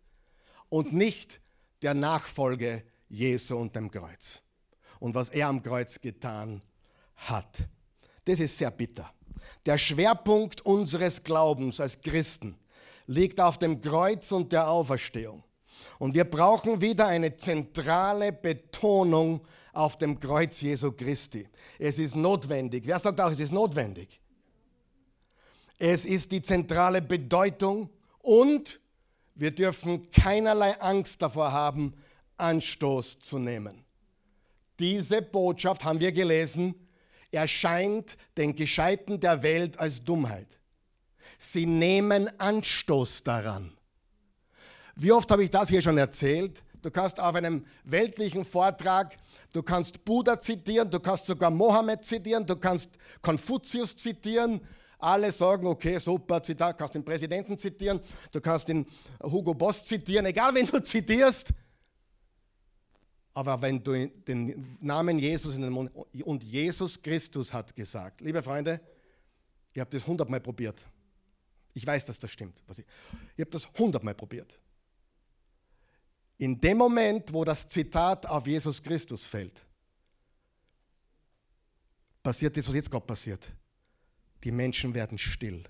[0.69, 1.39] und nicht
[1.81, 4.41] der Nachfolge Jesu und dem Kreuz
[4.99, 6.61] und was er am Kreuz getan
[7.15, 7.67] hat.
[8.25, 9.11] Das ist sehr bitter.
[9.65, 12.57] Der Schwerpunkt unseres Glaubens als Christen
[13.05, 15.43] liegt auf dem Kreuz und der Auferstehung.
[15.99, 19.41] Und wir brauchen wieder eine zentrale Betonung
[19.73, 21.47] auf dem Kreuz Jesu Christi.
[21.77, 22.83] Es ist notwendig.
[22.85, 24.19] Wer sagt auch, es ist notwendig?
[25.77, 28.79] Es ist die zentrale Bedeutung und
[29.37, 31.93] wir dürfen keinerlei Angst davor haben,
[32.37, 33.85] Anstoß zu nehmen.
[34.79, 36.75] Diese Botschaft, haben wir gelesen,
[37.31, 40.57] erscheint den Gescheiten der Welt als Dummheit.
[41.37, 43.77] Sie nehmen Anstoß daran.
[44.95, 46.63] Wie oft habe ich das hier schon erzählt?
[46.81, 49.17] Du kannst auf einem weltlichen Vortrag,
[49.53, 54.61] du kannst Buddha zitieren, du kannst sogar Mohammed zitieren, du kannst Konfuzius zitieren.
[54.99, 57.99] Alle sagen, okay, super, Zitat, du kannst den Präsidenten zitieren,
[58.31, 58.85] du kannst den
[59.21, 61.53] Hugo Boss zitieren, egal wen du zitierst.
[63.33, 65.91] Aber wenn du den Namen Jesus in den Mund
[66.23, 68.81] und Jesus Christus hat gesagt, liebe Freunde,
[69.77, 70.81] Ich habe das hundertmal probiert.
[71.75, 72.63] Ich weiß, dass das stimmt.
[72.71, 74.59] Ich, ich habe das hundertmal probiert.
[76.39, 79.63] In dem Moment, wo das Zitat auf Jesus Christus fällt,
[82.23, 83.51] passiert das, was jetzt gerade passiert.
[84.43, 85.63] Die Menschen werden still.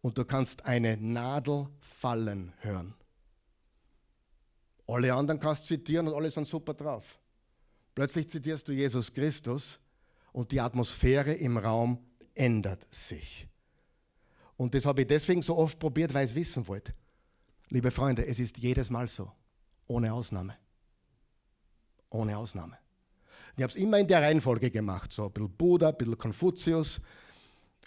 [0.00, 2.94] Und du kannst eine Nadel fallen hören.
[4.86, 7.18] Alle anderen kannst zitieren und alle sind super drauf.
[7.94, 9.78] Plötzlich zitierst du Jesus Christus
[10.32, 13.48] und die Atmosphäre im Raum ändert sich.
[14.56, 16.94] Und das habe ich deswegen so oft probiert, weil ich es wissen wollte.
[17.68, 19.30] Liebe Freunde, es ist jedes Mal so.
[19.86, 20.56] Ohne Ausnahme.
[22.10, 22.78] Ohne Ausnahme.
[23.56, 25.12] Ich habe es immer in der Reihenfolge gemacht.
[25.12, 26.98] So ein bisschen Buddha, ein bisschen Konfuzius,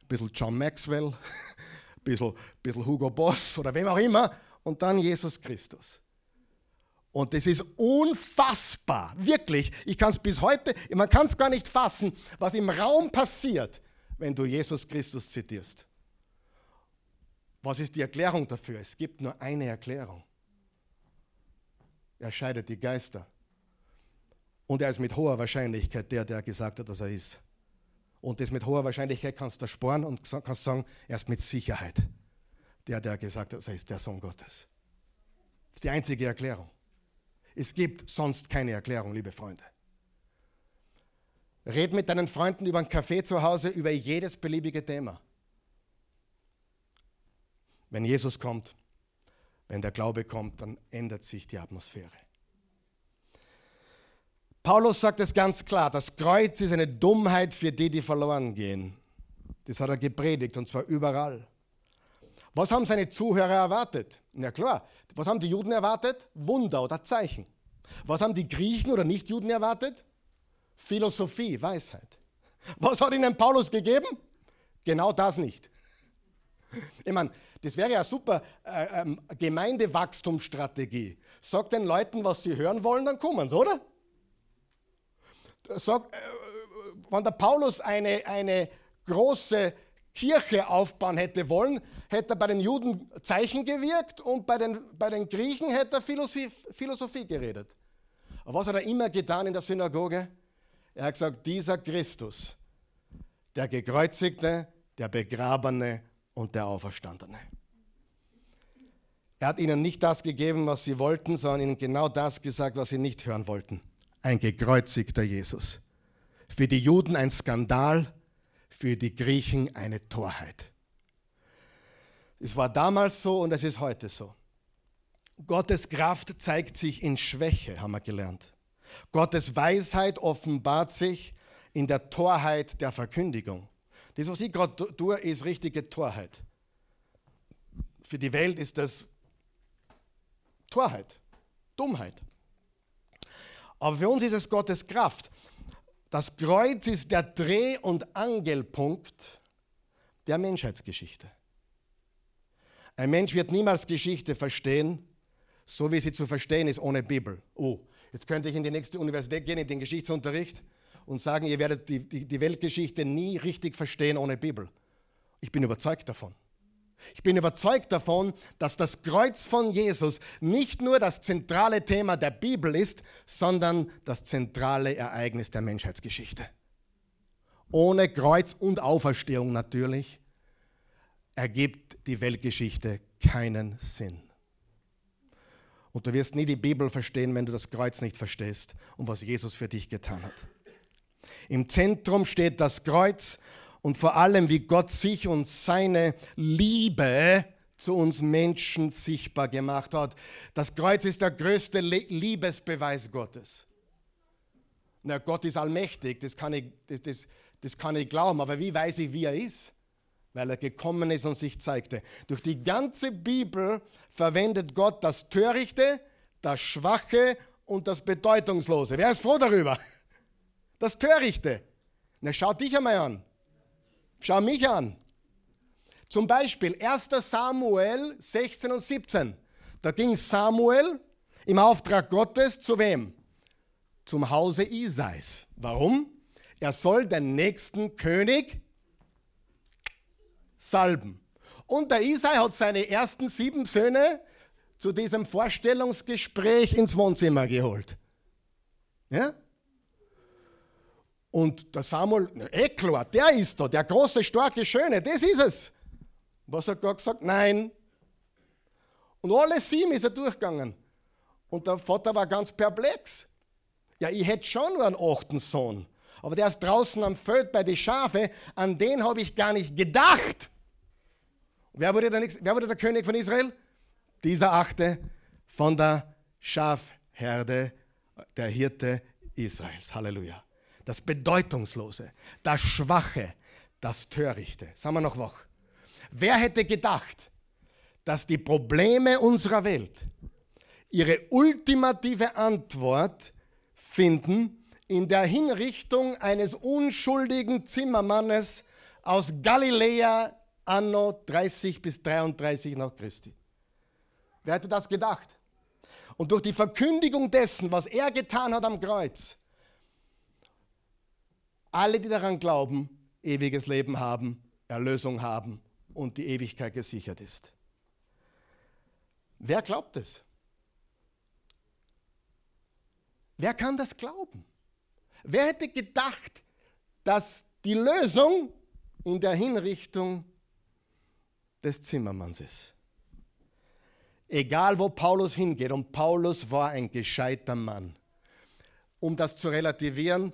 [0.01, 4.32] ein bisschen John Maxwell, ein bisschen, bisschen Hugo Boss oder wem auch immer.
[4.63, 5.99] Und dann Jesus Christus.
[7.12, 9.71] Und das ist unfassbar, wirklich.
[9.86, 13.82] Ich kann es bis heute, man kann es gar nicht fassen, was im Raum passiert,
[14.17, 15.88] wenn du Jesus Christus zitierst.
[17.63, 18.80] Was ist die Erklärung dafür?
[18.80, 20.23] Es gibt nur eine Erklärung.
[22.19, 23.25] Er scheidet die Geister.
[24.67, 27.39] Und er ist mit hoher Wahrscheinlichkeit der, der gesagt hat, dass er ist.
[28.21, 32.03] Und das mit hoher Wahrscheinlichkeit kannst du sparen und kannst sagen, er ist mit Sicherheit
[32.88, 34.67] der, der gesagt hat, er ist der Sohn Gottes.
[35.69, 36.69] Das ist die einzige Erklärung.
[37.56, 39.63] Es gibt sonst keine Erklärung, liebe Freunde.
[41.65, 45.19] Red mit deinen Freunden über einen Kaffee zu Hause, über jedes beliebige Thema.
[47.89, 48.75] Wenn Jesus kommt,
[49.67, 52.12] wenn der Glaube kommt, dann ändert sich die Atmosphäre.
[54.67, 58.97] Paulus sagt es ganz klar, das Kreuz ist eine Dummheit für die, die verloren gehen.
[59.63, 61.47] Das hat er gepredigt und zwar überall.
[62.53, 64.19] Was haben seine Zuhörer erwartet?
[64.34, 66.27] Na klar, was haben die Juden erwartet?
[66.34, 67.45] Wunder oder Zeichen.
[68.03, 70.03] Was haben die Griechen oder Nichtjuden erwartet?
[70.75, 72.19] Philosophie, Weisheit.
[72.75, 74.17] Was hat ihnen Paulus gegeben?
[74.84, 75.69] Genau das nicht.
[77.06, 81.17] Ich meine, das wäre ja super äh, ähm, Gemeindewachstumsstrategie.
[81.39, 83.80] Sag den Leuten, was sie hören wollen, dann kommen sie, oder?
[85.75, 86.17] Sag, äh,
[87.10, 88.69] wenn der Paulus eine, eine
[89.06, 89.73] große
[90.13, 95.10] Kirche aufbauen hätte wollen, hätte er bei den Juden Zeichen gewirkt und bei den, bei
[95.10, 97.75] den Griechen hätte er Philosophie, Philosophie geredet.
[98.43, 100.27] Aber was hat er immer getan in der Synagoge?
[100.95, 102.56] Er hat gesagt, dieser Christus,
[103.56, 106.01] der gekreuzigte, der begrabene
[106.34, 107.38] und der Auferstandene.
[109.39, 112.89] Er hat ihnen nicht das gegeben, was sie wollten, sondern ihnen genau das gesagt, was
[112.89, 113.82] sie nicht hören wollten.
[114.27, 115.79] Ein gekreuzigter Jesus.
[116.49, 118.13] Für die Juden ein Skandal,
[118.67, 120.65] für die Griechen eine Torheit.
[122.37, 124.35] Es war damals so und es ist heute so.
[125.45, 128.51] Gottes Kraft zeigt sich in Schwäche, haben wir gelernt.
[129.13, 131.33] Gottes Weisheit offenbart sich
[131.71, 133.69] in der Torheit der Verkündigung.
[134.15, 136.43] Das, was ich gerade tue, ist richtige Torheit.
[138.03, 139.05] Für die Welt ist das
[140.69, 141.17] Torheit,
[141.77, 142.26] Dummheit.
[143.79, 145.29] Aber für uns ist es Gottes Kraft.
[146.09, 149.41] Das Kreuz ist der Dreh- und Angelpunkt
[150.25, 151.29] der Menschheitsgeschichte.
[152.95, 155.07] Ein Mensch wird niemals Geschichte verstehen,
[155.65, 157.41] so wie sie zu verstehen ist ohne Bibel.
[157.55, 157.79] Oh,
[158.11, 160.63] jetzt könnte ich in die nächste Universität gehen, in den Geschichtsunterricht
[161.05, 164.69] und sagen, ihr werdet die, die, die Weltgeschichte nie richtig verstehen ohne Bibel.
[165.41, 166.33] Ich bin überzeugt davon.
[167.13, 172.31] Ich bin überzeugt davon, dass das Kreuz von Jesus nicht nur das zentrale Thema der
[172.31, 176.49] Bibel ist, sondern das zentrale Ereignis der Menschheitsgeschichte.
[177.71, 180.19] Ohne Kreuz und Auferstehung natürlich
[181.36, 184.21] ergibt die Weltgeschichte keinen Sinn.
[185.91, 189.21] Und du wirst nie die Bibel verstehen, wenn du das Kreuz nicht verstehst und was
[189.21, 190.33] Jesus für dich getan hat.
[191.49, 193.39] Im Zentrum steht das Kreuz
[193.81, 197.45] und vor allem, wie Gott sich und seine Liebe
[197.77, 200.15] zu uns Menschen sichtbar gemacht hat.
[200.53, 203.65] Das Kreuz ist der größte Liebesbeweis Gottes.
[205.03, 207.27] Na, Gott ist allmächtig, das kann, ich, das, das,
[207.61, 209.71] das kann ich glauben, aber wie weiß ich, wie er ist?
[210.33, 212.01] Weil er gekommen ist und sich zeigte.
[212.27, 216.01] Durch die ganze Bibel verwendet Gott das Törichte,
[216.41, 218.97] das Schwache und das Bedeutungslose.
[218.97, 219.79] Wer ist froh darüber?
[220.79, 221.62] Das Törichte.
[222.21, 223.23] Na, schau dich einmal an.
[224.19, 224.95] Schau mich an.
[226.09, 229.35] Zum Beispiel 1 Samuel 16 und 17.
[229.81, 230.99] Da ging Samuel
[231.45, 233.13] im Auftrag Gottes zu wem?
[234.05, 235.45] Zum Hause Isais.
[235.55, 236.09] Warum?
[236.59, 238.59] Er soll den nächsten König
[240.57, 241.19] salben.
[241.65, 244.21] Und der Isai hat seine ersten sieben Söhne
[244.77, 247.97] zu diesem Vorstellungsgespräch ins Wohnzimmer geholt.
[249.09, 249.33] Ja?
[251.32, 255.71] Und der Samuel, eh klar, der ist da, der große, starke, schöne, das ist es.
[256.48, 257.21] Was hat Gott gesagt?
[257.21, 257.71] Nein.
[259.21, 260.73] Und alle sieben ist er durchgegangen.
[261.50, 263.28] Und der Vater war ganz perplex.
[264.00, 265.86] Ja, ich hätte schon nur einen achten Sohn.
[266.21, 269.75] Aber der ist draußen am Feld bei den Schafe, an den habe ich gar nicht
[269.75, 270.50] gedacht.
[271.73, 273.54] Wer wurde, der, wer wurde der König von Israel?
[274.23, 274.98] Dieser achte
[275.46, 277.71] von der Schafherde,
[278.36, 279.02] der Hirte
[279.36, 279.94] Israels.
[279.94, 280.44] Halleluja.
[280.88, 282.13] Das Bedeutungslose,
[282.44, 283.33] das Schwache,
[283.81, 284.69] das Törichte.
[284.73, 285.46] Sagen wir noch wach.
[286.12, 287.29] Wer hätte gedacht,
[288.06, 290.06] dass die Probleme unserer Welt
[290.90, 293.33] ihre ultimative Antwort
[293.73, 298.63] finden in der Hinrichtung eines unschuldigen Zimmermannes
[299.02, 300.33] aus Galiläa
[300.63, 303.35] anno 30 bis 33 nach Christi.
[304.42, 305.38] Wer hätte das gedacht?
[306.15, 309.35] Und durch die Verkündigung dessen, was er getan hat am Kreuz,
[311.78, 312.90] alle, die daran glauben,
[313.21, 315.62] ewiges Leben haben, Erlösung haben
[315.94, 317.54] und die Ewigkeit gesichert ist.
[319.38, 320.23] Wer glaubt es?
[323.38, 324.44] Wer kann das glauben?
[325.23, 326.42] Wer hätte gedacht,
[327.04, 328.52] dass die Lösung
[329.04, 330.25] in der Hinrichtung
[331.63, 332.73] des Zimmermanns ist?
[334.28, 337.96] Egal wo Paulus hingeht, und Paulus war ein gescheiter Mann.
[339.00, 340.34] Um das zu relativieren,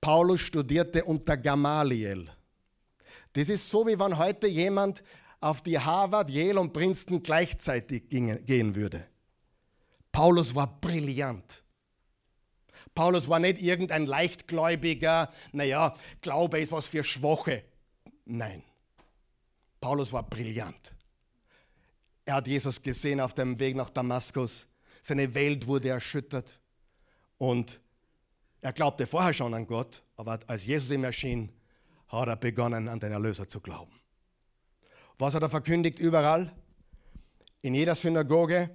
[0.00, 2.30] Paulus studierte unter Gamaliel.
[3.32, 5.02] Das ist so, wie wenn heute jemand
[5.40, 9.06] auf die Harvard, Yale und Princeton gleichzeitig gehen würde.
[10.10, 11.62] Paulus war brillant.
[12.94, 17.62] Paulus war nicht irgendein leichtgläubiger, naja, Glaube ist was für Schwache.
[18.24, 18.62] Nein,
[19.80, 20.94] Paulus war brillant.
[22.24, 24.66] Er hat Jesus gesehen auf dem Weg nach Damaskus.
[25.02, 26.60] Seine Welt wurde erschüttert.
[27.38, 27.80] Und
[28.60, 31.52] er glaubte vorher schon an Gott, aber als Jesus ihm erschien,
[32.08, 33.92] hat er begonnen, an den Erlöser zu glauben.
[35.18, 36.52] Was hat er verkündigt überall?
[37.60, 38.70] In jeder Synagoge,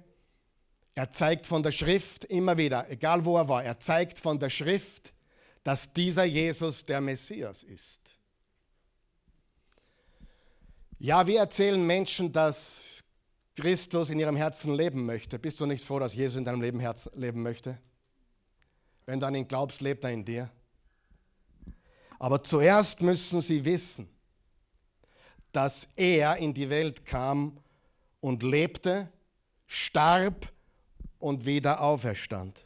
[0.94, 4.50] er zeigt von der Schrift immer wieder, egal wo er war, er zeigt von der
[4.50, 5.12] Schrift,
[5.64, 8.00] dass dieser Jesus der Messias ist.
[10.98, 13.02] Ja, wir erzählen Menschen, dass
[13.56, 15.38] Christus in ihrem Herzen leben möchte.
[15.38, 16.82] Bist du nicht froh, dass Jesus in deinem Leben
[17.14, 17.78] leben möchte?
[19.06, 20.50] Wenn du an ihn glaubst, lebt er in dir.
[22.18, 24.08] Aber zuerst müssen sie wissen,
[25.52, 27.58] dass er in die Welt kam
[28.20, 29.08] und lebte,
[29.66, 30.50] starb
[31.18, 32.64] und wieder auferstand.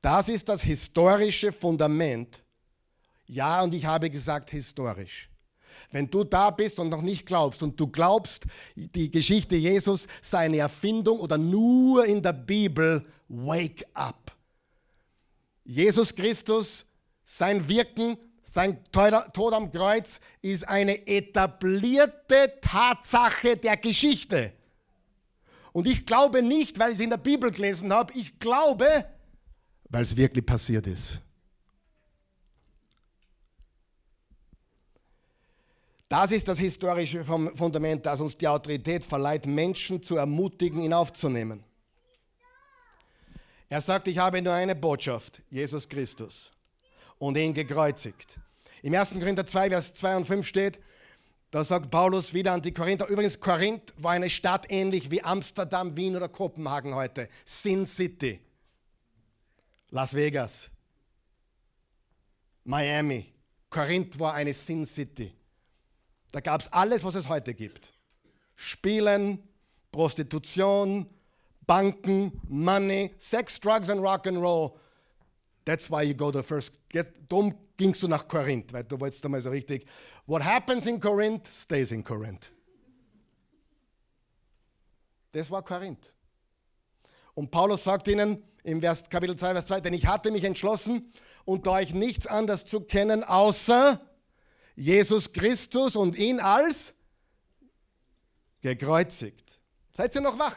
[0.00, 2.42] Das ist das historische Fundament.
[3.26, 5.28] Ja, und ich habe gesagt historisch.
[5.90, 8.44] Wenn du da bist und noch nicht glaubst und du glaubst,
[8.74, 14.32] die Geschichte Jesus sei eine Erfindung oder nur in der Bibel, wake up.
[15.70, 16.84] Jesus Christus,
[17.22, 24.52] sein Wirken, sein Tod am Kreuz ist eine etablierte Tatsache der Geschichte.
[25.72, 29.06] Und ich glaube nicht, weil ich es in der Bibel gelesen habe, ich glaube,
[29.88, 31.20] weil es wirklich passiert ist.
[36.08, 41.62] Das ist das historische Fundament, das uns die Autorität verleiht, Menschen zu ermutigen, ihn aufzunehmen.
[43.70, 46.50] Er sagt, ich habe nur eine Botschaft, Jesus Christus,
[47.18, 48.36] und ihn gekreuzigt.
[48.82, 49.10] Im 1.
[49.10, 50.80] Korinther 2, Vers 2 und 5 steht,
[51.52, 53.06] da sagt Paulus wieder an die Korinther.
[53.06, 57.28] Übrigens, Korinth war eine Stadt ähnlich wie Amsterdam, Wien oder Kopenhagen heute.
[57.44, 58.40] Sin City.
[59.90, 60.68] Las Vegas.
[62.64, 63.32] Miami.
[63.68, 65.32] Korinth war eine Sin City.
[66.32, 67.92] Da gab es alles, was es heute gibt.
[68.56, 69.42] Spielen,
[69.92, 71.06] Prostitution,
[71.70, 74.76] Banken, Money, Sex, Drugs and Rock and Roll.
[75.64, 76.72] That's why you go to first.
[77.28, 79.86] Darum gingst du nach Korinth, weil du wolltest einmal so richtig.
[80.26, 82.50] What happens in Korinth stays in Korinth.
[85.30, 86.12] Das war Korinth.
[87.34, 91.12] Und Paulus sagt ihnen im Vers, Kapitel 2, Vers 2, denn ich hatte mich entschlossen,
[91.44, 94.04] unter euch nichts anderes zu kennen, außer
[94.74, 96.94] Jesus Christus und ihn als
[98.60, 99.60] gekreuzigt.
[99.92, 100.56] Seid ihr noch wach?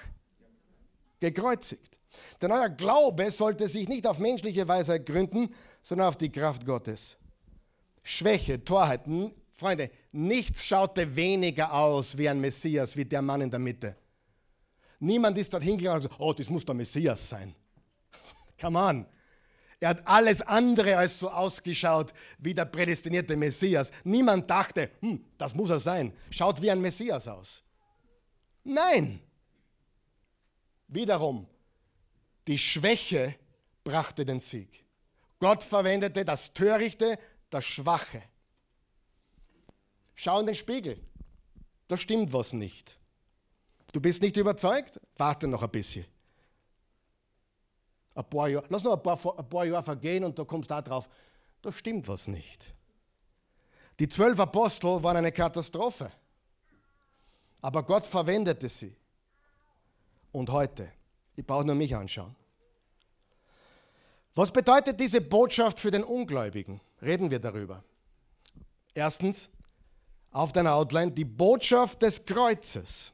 [1.24, 1.98] Gekreuzigt.
[2.42, 7.18] Denn euer Glaube sollte sich nicht auf menschliche Weise gründen, sondern auf die Kraft Gottes.
[8.04, 9.02] Schwäche, Torheit,
[9.54, 13.96] Freunde, nichts schaute weniger aus wie ein Messias, wie der Mann in der Mitte.
[15.00, 17.56] Niemand ist dort hingegangen und gesagt, oh, das muss der Messias sein.
[18.62, 19.06] Come on.
[19.80, 23.92] Er hat alles andere als so ausgeschaut wie der prädestinierte Messias.
[24.04, 26.14] Niemand dachte, hm, das muss er sein.
[26.30, 27.64] Schaut wie ein Messias aus.
[28.64, 29.22] Nein.
[30.94, 31.48] Wiederum,
[32.48, 33.36] die Schwäche
[33.84, 34.86] brachte den Sieg.
[35.40, 37.18] Gott verwendete das Törichte,
[37.50, 38.22] das Schwache.
[40.16, 41.00] Schau in den Spiegel.
[41.88, 42.98] Da stimmt was nicht.
[43.92, 45.00] Du bist nicht überzeugt?
[45.18, 46.06] Warte noch ein bisschen.
[48.16, 50.76] Ein paar Jahre, lass noch ein paar, ein paar Jahre vergehen und da kommst du
[50.76, 51.10] da drauf.
[51.62, 52.74] Da stimmt was nicht.
[54.00, 56.12] Die zwölf Apostel waren eine Katastrophe.
[57.62, 58.96] Aber Gott verwendete sie.
[60.34, 60.92] Und heute,
[61.38, 62.36] ich brauche nur mich anschauen.
[64.36, 66.82] Was bedeutet diese Botschaft für den Ungläubigen?
[67.02, 67.84] Reden wir darüber.
[68.96, 69.48] Erstens,
[70.32, 73.14] auf deiner Outline, die Botschaft des Kreuzes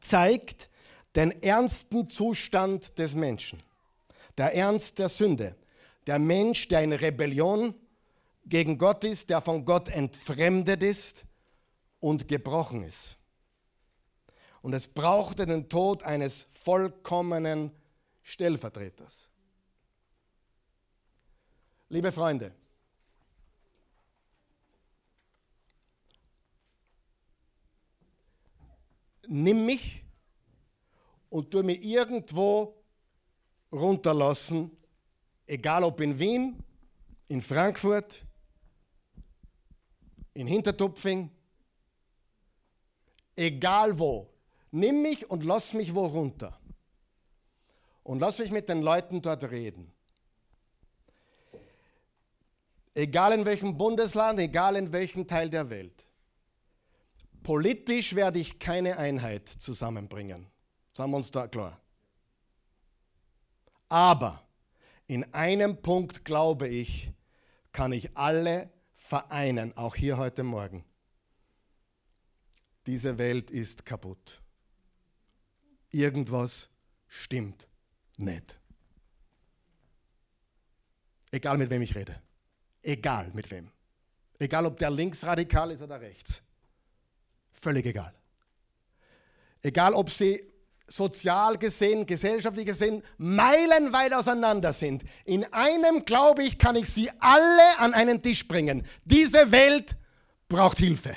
[0.00, 0.68] zeigt
[1.14, 3.62] den ernsten Zustand des Menschen,
[4.36, 5.56] der Ernst der Sünde.
[6.08, 7.72] Der Mensch, der in Rebellion
[8.44, 11.24] gegen Gott ist, der von Gott entfremdet ist
[12.00, 13.16] und gebrochen ist.
[14.64, 17.70] Und es brauchte den Tod eines vollkommenen
[18.22, 19.28] Stellvertreters.
[21.90, 22.50] Liebe Freunde,
[29.26, 30.02] nimm mich
[31.28, 32.74] und tu mir irgendwo
[33.70, 34.74] runterlassen,
[35.46, 36.64] egal ob in Wien,
[37.28, 38.24] in Frankfurt,
[40.32, 41.30] in Hintertupfing,
[43.36, 44.33] egal wo.
[44.74, 46.58] Nimm mich und lass mich wo runter.
[48.02, 49.92] Und lass mich mit den Leuten dort reden.
[52.92, 56.04] Egal in welchem Bundesland, egal in welchem Teil der Welt.
[57.44, 60.48] Politisch werde ich keine Einheit zusammenbringen.
[60.92, 61.80] Sagen wir uns da klar.
[63.88, 64.42] Aber
[65.06, 67.12] in einem Punkt glaube ich,
[67.70, 70.84] kann ich alle vereinen, auch hier heute Morgen.
[72.88, 74.40] Diese Welt ist kaputt.
[75.94, 76.68] Irgendwas
[77.06, 77.68] stimmt
[78.16, 78.58] nicht.
[81.30, 82.20] Egal mit wem ich rede.
[82.82, 83.70] Egal mit wem.
[84.40, 86.42] Egal ob der linksradikal ist oder rechts.
[87.52, 88.12] Völlig egal.
[89.62, 90.42] Egal ob sie
[90.88, 95.04] sozial gesehen, gesellschaftlich gesehen meilenweit auseinander sind.
[95.24, 98.84] In einem, glaube ich, kann ich sie alle an einen Tisch bringen.
[99.04, 99.96] Diese Welt
[100.48, 101.16] braucht Hilfe.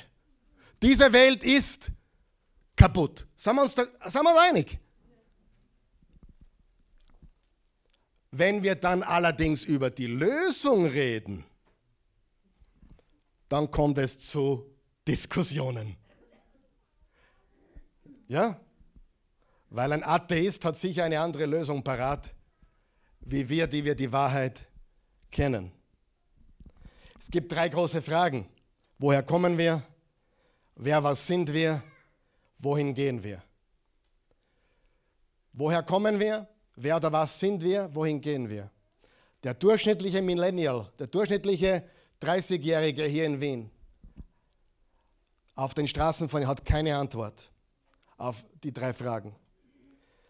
[0.83, 1.91] Diese Welt ist
[2.75, 3.26] kaputt.
[3.37, 4.79] Sind wir uns da, sind wir einig?
[8.31, 11.45] Wenn wir dann allerdings über die Lösung reden,
[13.47, 14.65] dann kommt es zu
[15.07, 15.95] Diskussionen.
[18.27, 18.59] Ja?
[19.69, 22.33] Weil ein Atheist hat sicher eine andere Lösung parat,
[23.21, 24.67] wie wir, die wir die Wahrheit
[25.31, 25.71] kennen.
[27.19, 28.47] Es gibt drei große Fragen.
[28.97, 29.83] Woher kommen wir?
[30.75, 31.83] Wer, was sind wir?
[32.59, 33.43] Wohin gehen wir?
[35.53, 36.47] Woher kommen wir?
[36.75, 37.89] Wer oder was sind wir?
[37.93, 38.69] Wohin gehen wir?
[39.43, 41.83] Der durchschnittliche Millennial, der durchschnittliche
[42.21, 43.71] 30-Jährige hier in Wien
[45.57, 47.51] auf den Straßen von hat keine Antwort
[48.17, 49.35] auf die drei Fragen.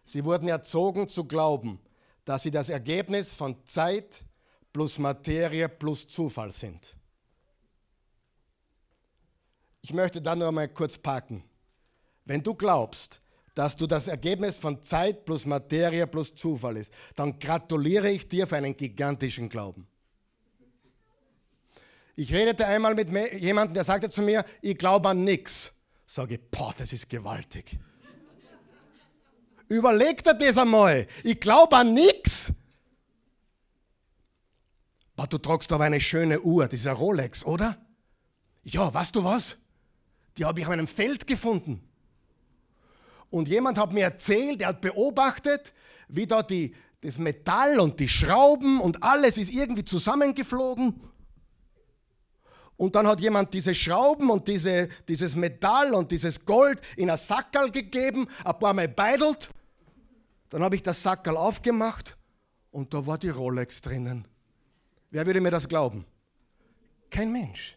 [0.04, 1.80] Sie wurden erzogen zu glauben,
[2.24, 4.24] dass sie das Ergebnis von Zeit
[4.72, 6.96] plus Materie plus Zufall sind.
[9.82, 11.44] Ich möchte da nur mal kurz parken.
[12.28, 13.22] Wenn du glaubst,
[13.56, 18.46] dass du das Ergebnis von Zeit plus Materie plus Zufall ist, dann gratuliere ich dir
[18.46, 19.88] für einen gigantischen Glauben.
[22.18, 23.10] Ich redete einmal mit
[23.40, 25.72] jemandem, der sagte zu mir, ich glaube an nichts.
[26.06, 27.80] Sage ich, boah, das ist gewaltig.
[29.70, 31.08] Überleg dir das einmal.
[31.24, 32.52] Ich glaube an nichts.
[35.30, 37.78] Du tragst aber eine schöne Uhr, das ist ein Rolex, oder?
[38.64, 39.58] Ja, weißt du was?
[40.38, 41.87] Die habe ich auf einem Feld gefunden.
[43.30, 45.74] Und jemand hat mir erzählt, er hat beobachtet,
[46.08, 51.02] wie da die, das Metall und die Schrauben und alles ist irgendwie zusammengeflogen.
[52.78, 57.18] Und dann hat jemand diese Schrauben und diese, dieses Metall und dieses Gold in ein
[57.18, 59.50] Sackerl gegeben, ein paar Mal beidelt
[60.50, 62.18] dann habe ich das Sackerl aufgemacht
[62.72, 64.28] und da war die Rolex drinnen.
[65.10, 66.06] Wer würde mir das glauben?
[67.10, 67.77] Kein Mensch.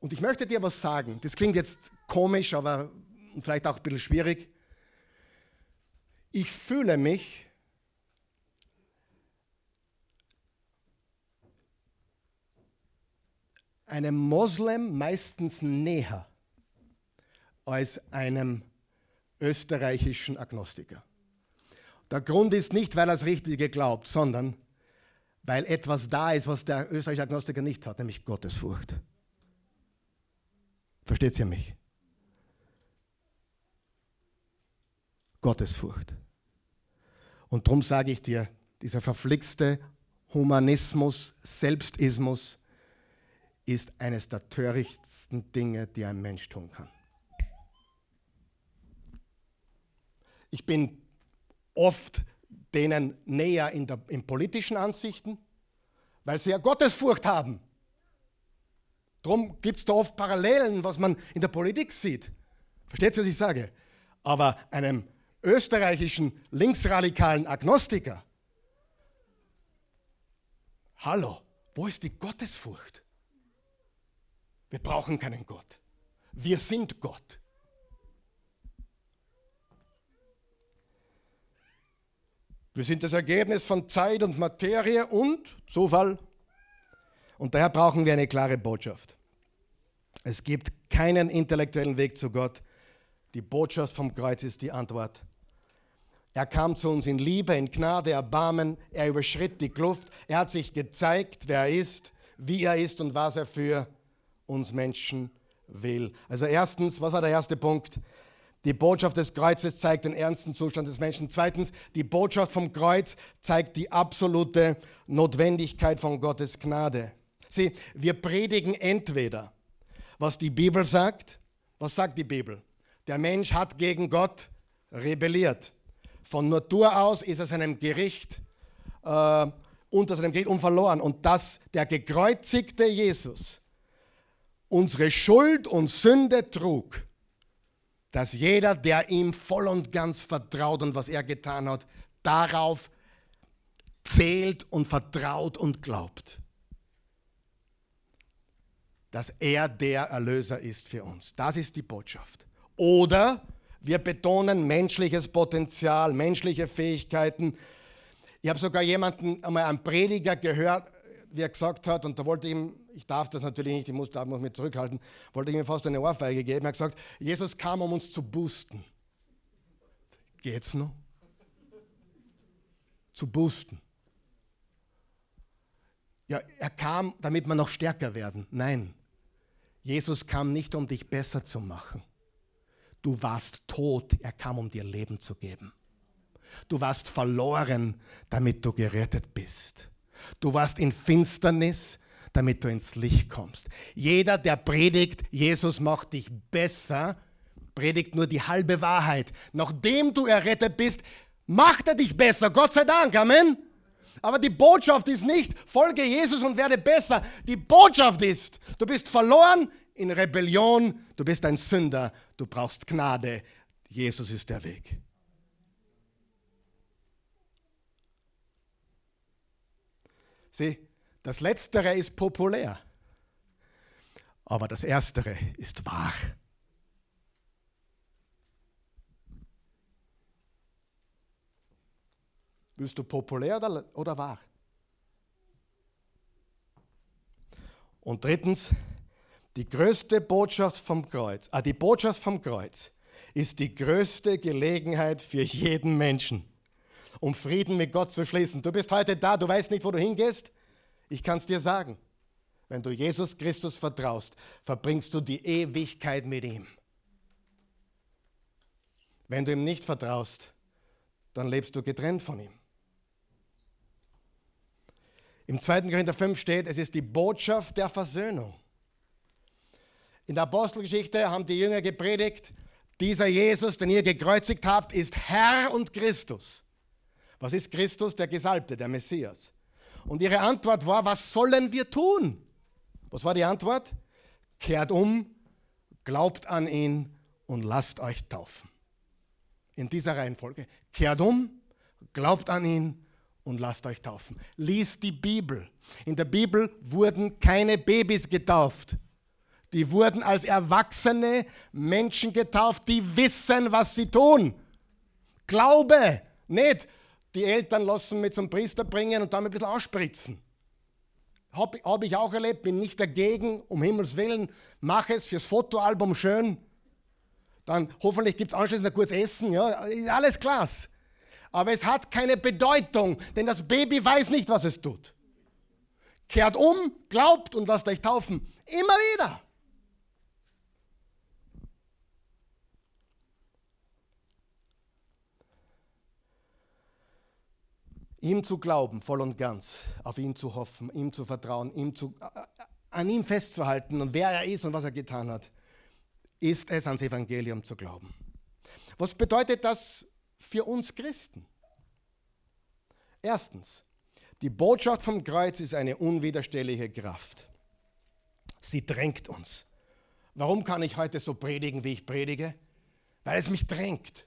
[0.00, 1.18] Und ich möchte dir was sagen.
[1.22, 2.90] Das klingt jetzt komisch, aber
[3.40, 4.48] vielleicht auch ein bisschen schwierig.
[6.32, 7.46] Ich fühle mich
[13.86, 16.26] einem Moslem meistens näher
[17.64, 18.62] als einem
[19.40, 21.02] österreichischen Agnostiker.
[22.10, 24.56] Der Grund ist nicht, weil er das Richtige glaubt, sondern
[25.42, 28.96] weil etwas da ist, was der österreichische Agnostiker nicht hat, nämlich Gottesfurcht.
[31.10, 31.74] Versteht ihr mich?
[35.40, 36.14] Gottesfurcht.
[37.48, 38.48] Und darum sage ich dir,
[38.80, 39.80] dieser verflixte
[40.32, 42.60] Humanismus, Selbstismus
[43.66, 46.88] ist eines der törichtsten Dinge, die ein Mensch tun kann.
[50.50, 51.02] Ich bin
[51.74, 52.22] oft
[52.72, 55.38] denen näher in, der, in politischen Ansichten,
[56.24, 57.58] weil sie ja Gottesfurcht haben.
[59.22, 62.30] Darum gibt es da oft Parallelen, was man in der Politik sieht.
[62.86, 63.72] Versteht ihr, was ich sage?
[64.22, 65.06] Aber einem
[65.42, 68.24] österreichischen linksradikalen Agnostiker,
[70.98, 71.40] hallo,
[71.74, 73.02] wo ist die Gottesfurcht?
[74.70, 75.80] Wir brauchen keinen Gott.
[76.32, 77.40] Wir sind Gott.
[82.72, 86.18] Wir sind das Ergebnis von Zeit und Materie und Zufall.
[87.40, 89.16] Und daher brauchen wir eine klare Botschaft.
[90.24, 92.60] Es gibt keinen intellektuellen Weg zu Gott.
[93.32, 95.22] Die Botschaft vom Kreuz ist die Antwort.
[96.34, 98.76] Er kam zu uns in Liebe, in Gnade, Erbarmen.
[98.90, 100.08] Er überschritt die Kluft.
[100.28, 103.86] Er hat sich gezeigt, wer er ist, wie er ist und was er für
[104.44, 105.30] uns Menschen
[105.66, 106.12] will.
[106.28, 108.00] Also erstens, was war der erste Punkt?
[108.66, 111.30] Die Botschaft des Kreuzes zeigt den ernsten Zustand des Menschen.
[111.30, 114.76] Zweitens, die Botschaft vom Kreuz zeigt die absolute
[115.06, 117.12] Notwendigkeit von Gottes Gnade.
[117.50, 119.52] Sieh, wir predigen entweder,
[120.18, 121.38] was die Bibel sagt.
[121.78, 122.62] Was sagt die Bibel?
[123.06, 124.48] Der Mensch hat gegen Gott
[124.92, 125.72] rebelliert.
[126.22, 128.40] Von Natur aus ist er seinem Gericht
[129.02, 129.46] äh,
[129.90, 131.00] unter seinem Gericht unverloren.
[131.00, 133.60] Und dass der gekreuzigte Jesus
[134.68, 137.02] unsere Schuld und Sünde trug,
[138.12, 141.86] dass jeder, der ihm voll und ganz vertraut und was er getan hat,
[142.22, 142.90] darauf
[144.04, 146.38] zählt und vertraut und glaubt,
[149.10, 151.34] dass er der Erlöser ist für uns.
[151.34, 152.46] Das ist die Botschaft.
[152.76, 153.42] Oder
[153.80, 157.56] wir betonen menschliches Potenzial, menschliche Fähigkeiten.
[158.42, 160.90] Ich habe sogar jemanden, einmal einen Prediger gehört,
[161.32, 163.94] wie er gesagt hat, und da wollte ich ihm, ich darf das natürlich nicht, ich
[163.94, 165.00] muss, da muss mich zurückhalten,
[165.32, 166.64] wollte ich ihm fast eine Ohrfeige geben.
[166.64, 168.84] Er hat gesagt, Jesus kam, um uns zu boosten.
[170.42, 170.90] Geht's noch?
[173.12, 173.80] Zu boosten.
[176.28, 178.46] Ja, er kam, damit wir noch stärker werden.
[178.50, 178.94] Nein,
[179.82, 182.02] Jesus kam nicht, um dich besser zu machen.
[183.02, 185.72] Du warst tot, er kam, um dir Leben zu geben.
[186.68, 187.94] Du warst verloren,
[188.28, 189.88] damit du gerettet bist.
[190.38, 191.98] Du warst in Finsternis,
[192.32, 193.68] damit du ins Licht kommst.
[193.94, 197.16] Jeder, der predigt, Jesus macht dich besser,
[197.74, 199.32] predigt nur die halbe Wahrheit.
[199.52, 201.02] Nachdem du errettet bist,
[201.46, 202.50] macht er dich besser.
[202.50, 203.16] Gott sei Dank.
[203.16, 203.56] Amen.
[204.22, 207.22] Aber die Botschaft ist nicht, folge Jesus und werde besser.
[207.46, 213.42] Die Botschaft ist, du bist verloren in Rebellion, du bist ein Sünder, du brauchst Gnade.
[213.88, 214.98] Jesus ist der Weg.
[220.50, 220.78] Sieh,
[221.22, 222.78] das Letztere ist populär,
[224.44, 226.12] aber das Erstere ist wahr.
[232.80, 234.40] Willst du populär oder, oder wahr?
[238.00, 238.70] Und drittens,
[239.54, 242.90] die größte Botschaft vom Kreuz, ah, die Botschaft vom Kreuz
[243.34, 246.42] ist die größte Gelegenheit für jeden Menschen
[247.20, 248.62] um Frieden mit Gott zu schließen.
[248.62, 250.50] Du bist heute da, du weißt nicht, wo du hingehst.
[251.10, 251.98] Ich kann es dir sagen.
[252.70, 256.66] Wenn du Jesus Christus vertraust, verbringst du die Ewigkeit mit ihm.
[259.28, 260.50] Wenn du ihm nicht vertraust,
[261.34, 262.59] dann lebst du getrennt von ihm.
[265.50, 265.80] Im 2.
[265.90, 268.54] Korinther 5 steht, es ist die Botschaft der Versöhnung.
[270.26, 272.52] In der Apostelgeschichte haben die Jünger gepredigt,
[273.00, 276.62] dieser Jesus, den ihr gekreuzigt habt, ist Herr und Christus.
[277.40, 278.14] Was ist Christus?
[278.14, 279.52] Der Gesalbte, der Messias.
[280.04, 282.40] Und ihre Antwort war, was sollen wir tun?
[283.10, 283.90] Was war die Antwort?
[284.60, 285.34] Kehrt um,
[286.04, 287.12] glaubt an ihn
[287.46, 288.70] und lasst euch taufen.
[289.74, 290.68] In dieser Reihenfolge.
[290.92, 291.60] Kehrt um,
[292.12, 293.04] glaubt an ihn
[293.50, 294.40] und lasst euch taufen.
[294.56, 295.68] Lies die Bibel.
[296.06, 298.96] In der Bibel wurden keine Babys getauft.
[299.72, 304.54] Die wurden als erwachsene Menschen getauft, die wissen, was sie tun.
[305.46, 306.88] Glaube, nicht
[307.34, 310.40] die Eltern lassen mich zum Priester bringen und dann ein bisschen ausspritzen.
[311.52, 316.14] Habe hab ich auch erlebt, bin nicht dagegen, um Himmels Willen, mache es fürs Fotoalbum
[316.14, 316.56] schön.
[317.64, 319.66] Dann hoffentlich gibt es anschließend ein kurzes Essen, ja,
[320.08, 320.88] alles klasse.
[321.52, 325.14] Aber es hat keine Bedeutung, denn das Baby weiß nicht, was es tut.
[326.28, 328.46] Kehrt um, glaubt und lasst euch taufen.
[328.66, 329.40] Immer wieder.
[338.20, 342.14] ihm zu glauben, voll und ganz, auf ihn zu hoffen, ihm zu vertrauen, ihm zu,
[342.20, 342.40] äh,
[342.90, 345.50] an ihm festzuhalten und wer er ist und was er getan hat,
[346.38, 348.12] ist es, ans Evangelium zu glauben.
[348.98, 350.06] Was bedeutet das
[350.40, 351.46] für uns Christen?
[353.22, 353.84] Erstens,
[354.42, 357.46] die Botschaft vom Kreuz ist eine unwiderstehliche Kraft.
[358.60, 359.66] Sie drängt uns.
[360.34, 362.54] Warum kann ich heute so predigen, wie ich predige?
[363.24, 364.26] Weil es mich drängt.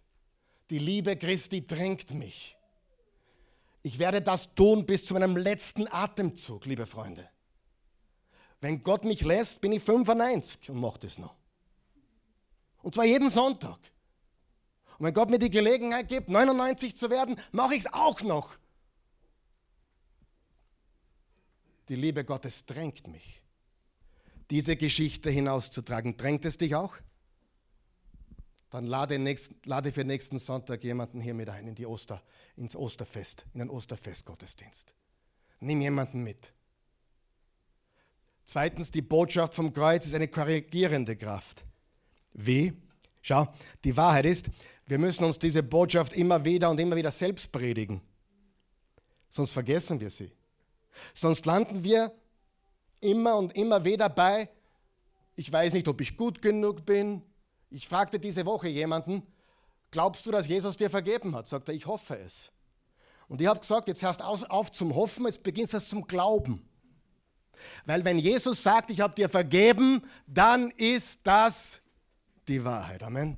[0.70, 2.56] Die Liebe Christi drängt mich.
[3.82, 7.28] Ich werde das tun bis zu meinem letzten Atemzug, liebe Freunde.
[8.62, 11.36] Wenn Gott mich lässt, bin ich 95 und mache das noch.
[12.82, 13.80] Und zwar jeden Sonntag.
[15.04, 18.56] Und wenn Gott mir die Gelegenheit gibt, 99 zu werden, mache ich es auch noch.
[21.90, 23.42] Die Liebe Gottes drängt mich,
[24.50, 26.16] diese Geschichte hinauszutragen.
[26.16, 26.96] Drängt es dich auch?
[28.70, 32.24] Dann lade, nächsten, lade für nächsten Sonntag jemanden hier mit ein in die Oster,
[32.56, 34.96] ins Osterfest, in den Osterfestgottesdienst.
[35.60, 36.54] Nimm jemanden mit.
[38.46, 41.66] Zweitens, die Botschaft vom Kreuz ist eine korrigierende Kraft.
[42.32, 42.72] Wie?
[43.22, 43.48] Schau,
[43.86, 44.50] die Wahrheit ist,
[44.86, 48.02] wir müssen uns diese Botschaft immer wieder und immer wieder selbst predigen.
[49.30, 50.32] Sonst vergessen wir sie.
[51.14, 52.12] Sonst landen wir
[53.00, 54.50] immer und immer wieder bei,
[55.36, 57.24] ich weiß nicht, ob ich gut genug bin.
[57.70, 59.24] Ich fragte diese Woche jemanden,
[59.90, 61.48] glaubst du, dass Jesus dir vergeben hat?
[61.48, 62.52] Sagt er, ich hoffe es.
[63.28, 66.70] Und ich habe gesagt, jetzt hörst auf, auf zum Hoffen, jetzt beginnst du zum Glauben.
[67.86, 71.82] Weil wenn Jesus sagt, ich habe dir vergeben, dann ist das
[72.48, 73.02] die Wahrheit.
[73.02, 73.38] Amen.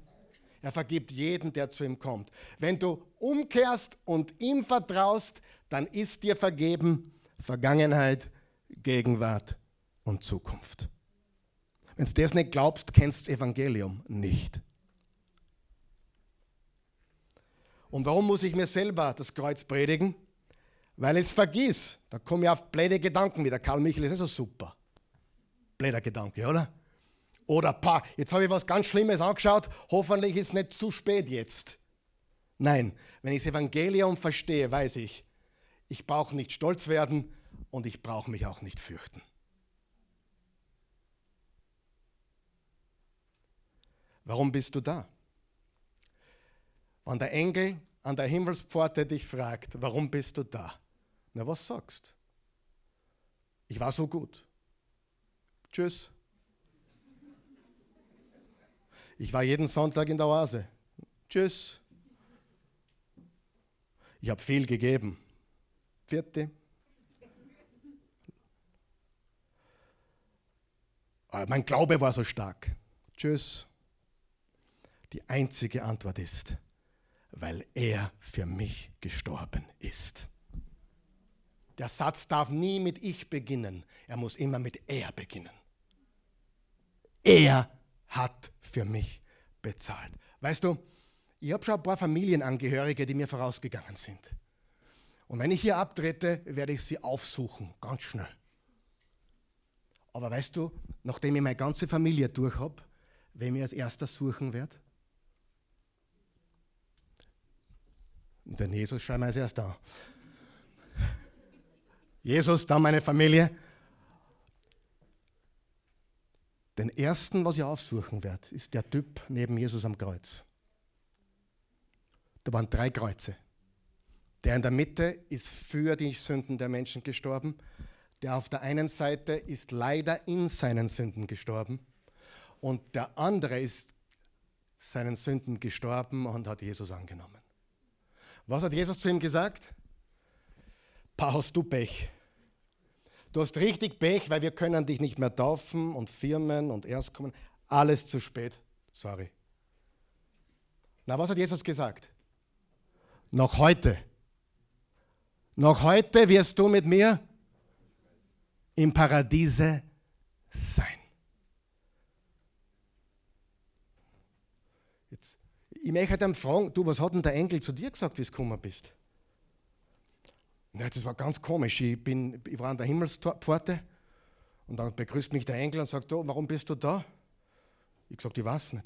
[0.65, 2.31] Er vergibt jeden, der zu ihm kommt.
[2.57, 5.39] Wenn du umkehrst und ihm vertraust,
[5.69, 8.31] dann ist dir vergeben Vergangenheit,
[8.69, 9.57] Gegenwart
[10.05, 10.89] und Zukunft.
[11.95, 14.59] Wenn du das nicht glaubst, kennst du das Evangelium nicht.
[17.91, 20.15] Und warum muss ich mir selber das Kreuz predigen?
[20.97, 21.99] Weil ich es vergieß.
[22.09, 23.59] Da komme ich auf blöde Gedanken wieder.
[23.59, 24.75] Karl Michael ist nicht so super.
[25.77, 26.73] Blöder Gedanke, oder?
[27.47, 31.29] Oder, pa, jetzt habe ich was ganz Schlimmes angeschaut, hoffentlich ist es nicht zu spät
[31.29, 31.77] jetzt.
[32.57, 35.23] Nein, wenn ich das Evangelium verstehe, weiß ich,
[35.89, 37.33] ich brauche nicht stolz werden
[37.69, 39.21] und ich brauche mich auch nicht fürchten.
[44.23, 45.07] Warum bist du da?
[47.05, 50.73] Wenn der Engel an der Himmelspforte dich fragt, warum bist du da?
[51.33, 52.13] Na, was sagst?
[53.67, 54.45] Ich war so gut.
[55.71, 56.09] Tschüss.
[59.17, 60.67] Ich war jeden Sonntag in der Oase.
[61.29, 61.79] Tschüss.
[64.21, 65.17] Ich habe viel gegeben.
[66.03, 66.49] Vierte.
[71.29, 72.75] Aber mein Glaube war so stark.
[73.15, 73.67] Tschüss.
[75.13, 76.57] Die einzige Antwort ist,
[77.31, 80.27] weil er für mich gestorben ist.
[81.77, 85.51] Der Satz darf nie mit ich beginnen, er muss immer mit er beginnen.
[87.23, 87.69] Er
[88.07, 89.21] hat für mich
[89.61, 90.11] bezahlt.
[90.41, 90.77] Weißt du,
[91.39, 94.31] ich habe schon ein paar Familienangehörige, die mir vorausgegangen sind.
[95.27, 98.27] Und wenn ich hier abtrete, werde ich sie aufsuchen, ganz schnell.
[100.13, 100.71] Aber weißt du,
[101.03, 102.81] nachdem ich meine ganze Familie durch habe,
[103.33, 104.75] wem ich als erster suchen werde?
[108.45, 109.75] Den Jesus schauen wir als erster an.
[112.23, 113.55] Jesus, dann meine Familie.
[116.77, 120.43] Den ersten, was ich aufsuchen werde, ist der Typ neben Jesus am Kreuz.
[122.43, 123.35] Da waren drei Kreuze.
[124.43, 127.57] Der in der Mitte ist für die Sünden der Menschen gestorben.
[128.21, 131.79] Der auf der einen Seite ist leider in seinen Sünden gestorben.
[132.61, 133.95] Und der andere ist
[134.77, 137.41] seinen Sünden gestorben und hat Jesus angenommen.
[138.47, 139.73] Was hat Jesus zu ihm gesagt?
[141.17, 142.09] Pa, hast du Pech.
[143.35, 147.33] Du hast richtig Pech, weil wir können dich nicht mehr taufen und Firmen und Erstkommen.
[147.67, 148.57] Alles zu spät.
[148.93, 149.29] Sorry.
[151.05, 152.07] Na, was hat Jesus gesagt?
[153.31, 153.97] Noch heute.
[155.57, 157.19] Noch heute wirst du mit mir
[158.73, 159.83] im Paradiese
[160.49, 160.97] sein.
[165.09, 165.37] Jetzt,
[165.71, 168.31] ich möchte dann fragen, du, was hat denn der Engel zu dir gesagt, wie du
[168.31, 168.95] gekommen bist?
[170.77, 171.79] Ja, das war ganz komisch.
[171.79, 173.81] Ich, bin, ich war an der Himmelspforte
[174.67, 177.03] und dann begrüßt mich der Engel und sagt, oh, warum bist du da?
[178.09, 178.85] Ich gesagt, ich weiß nicht.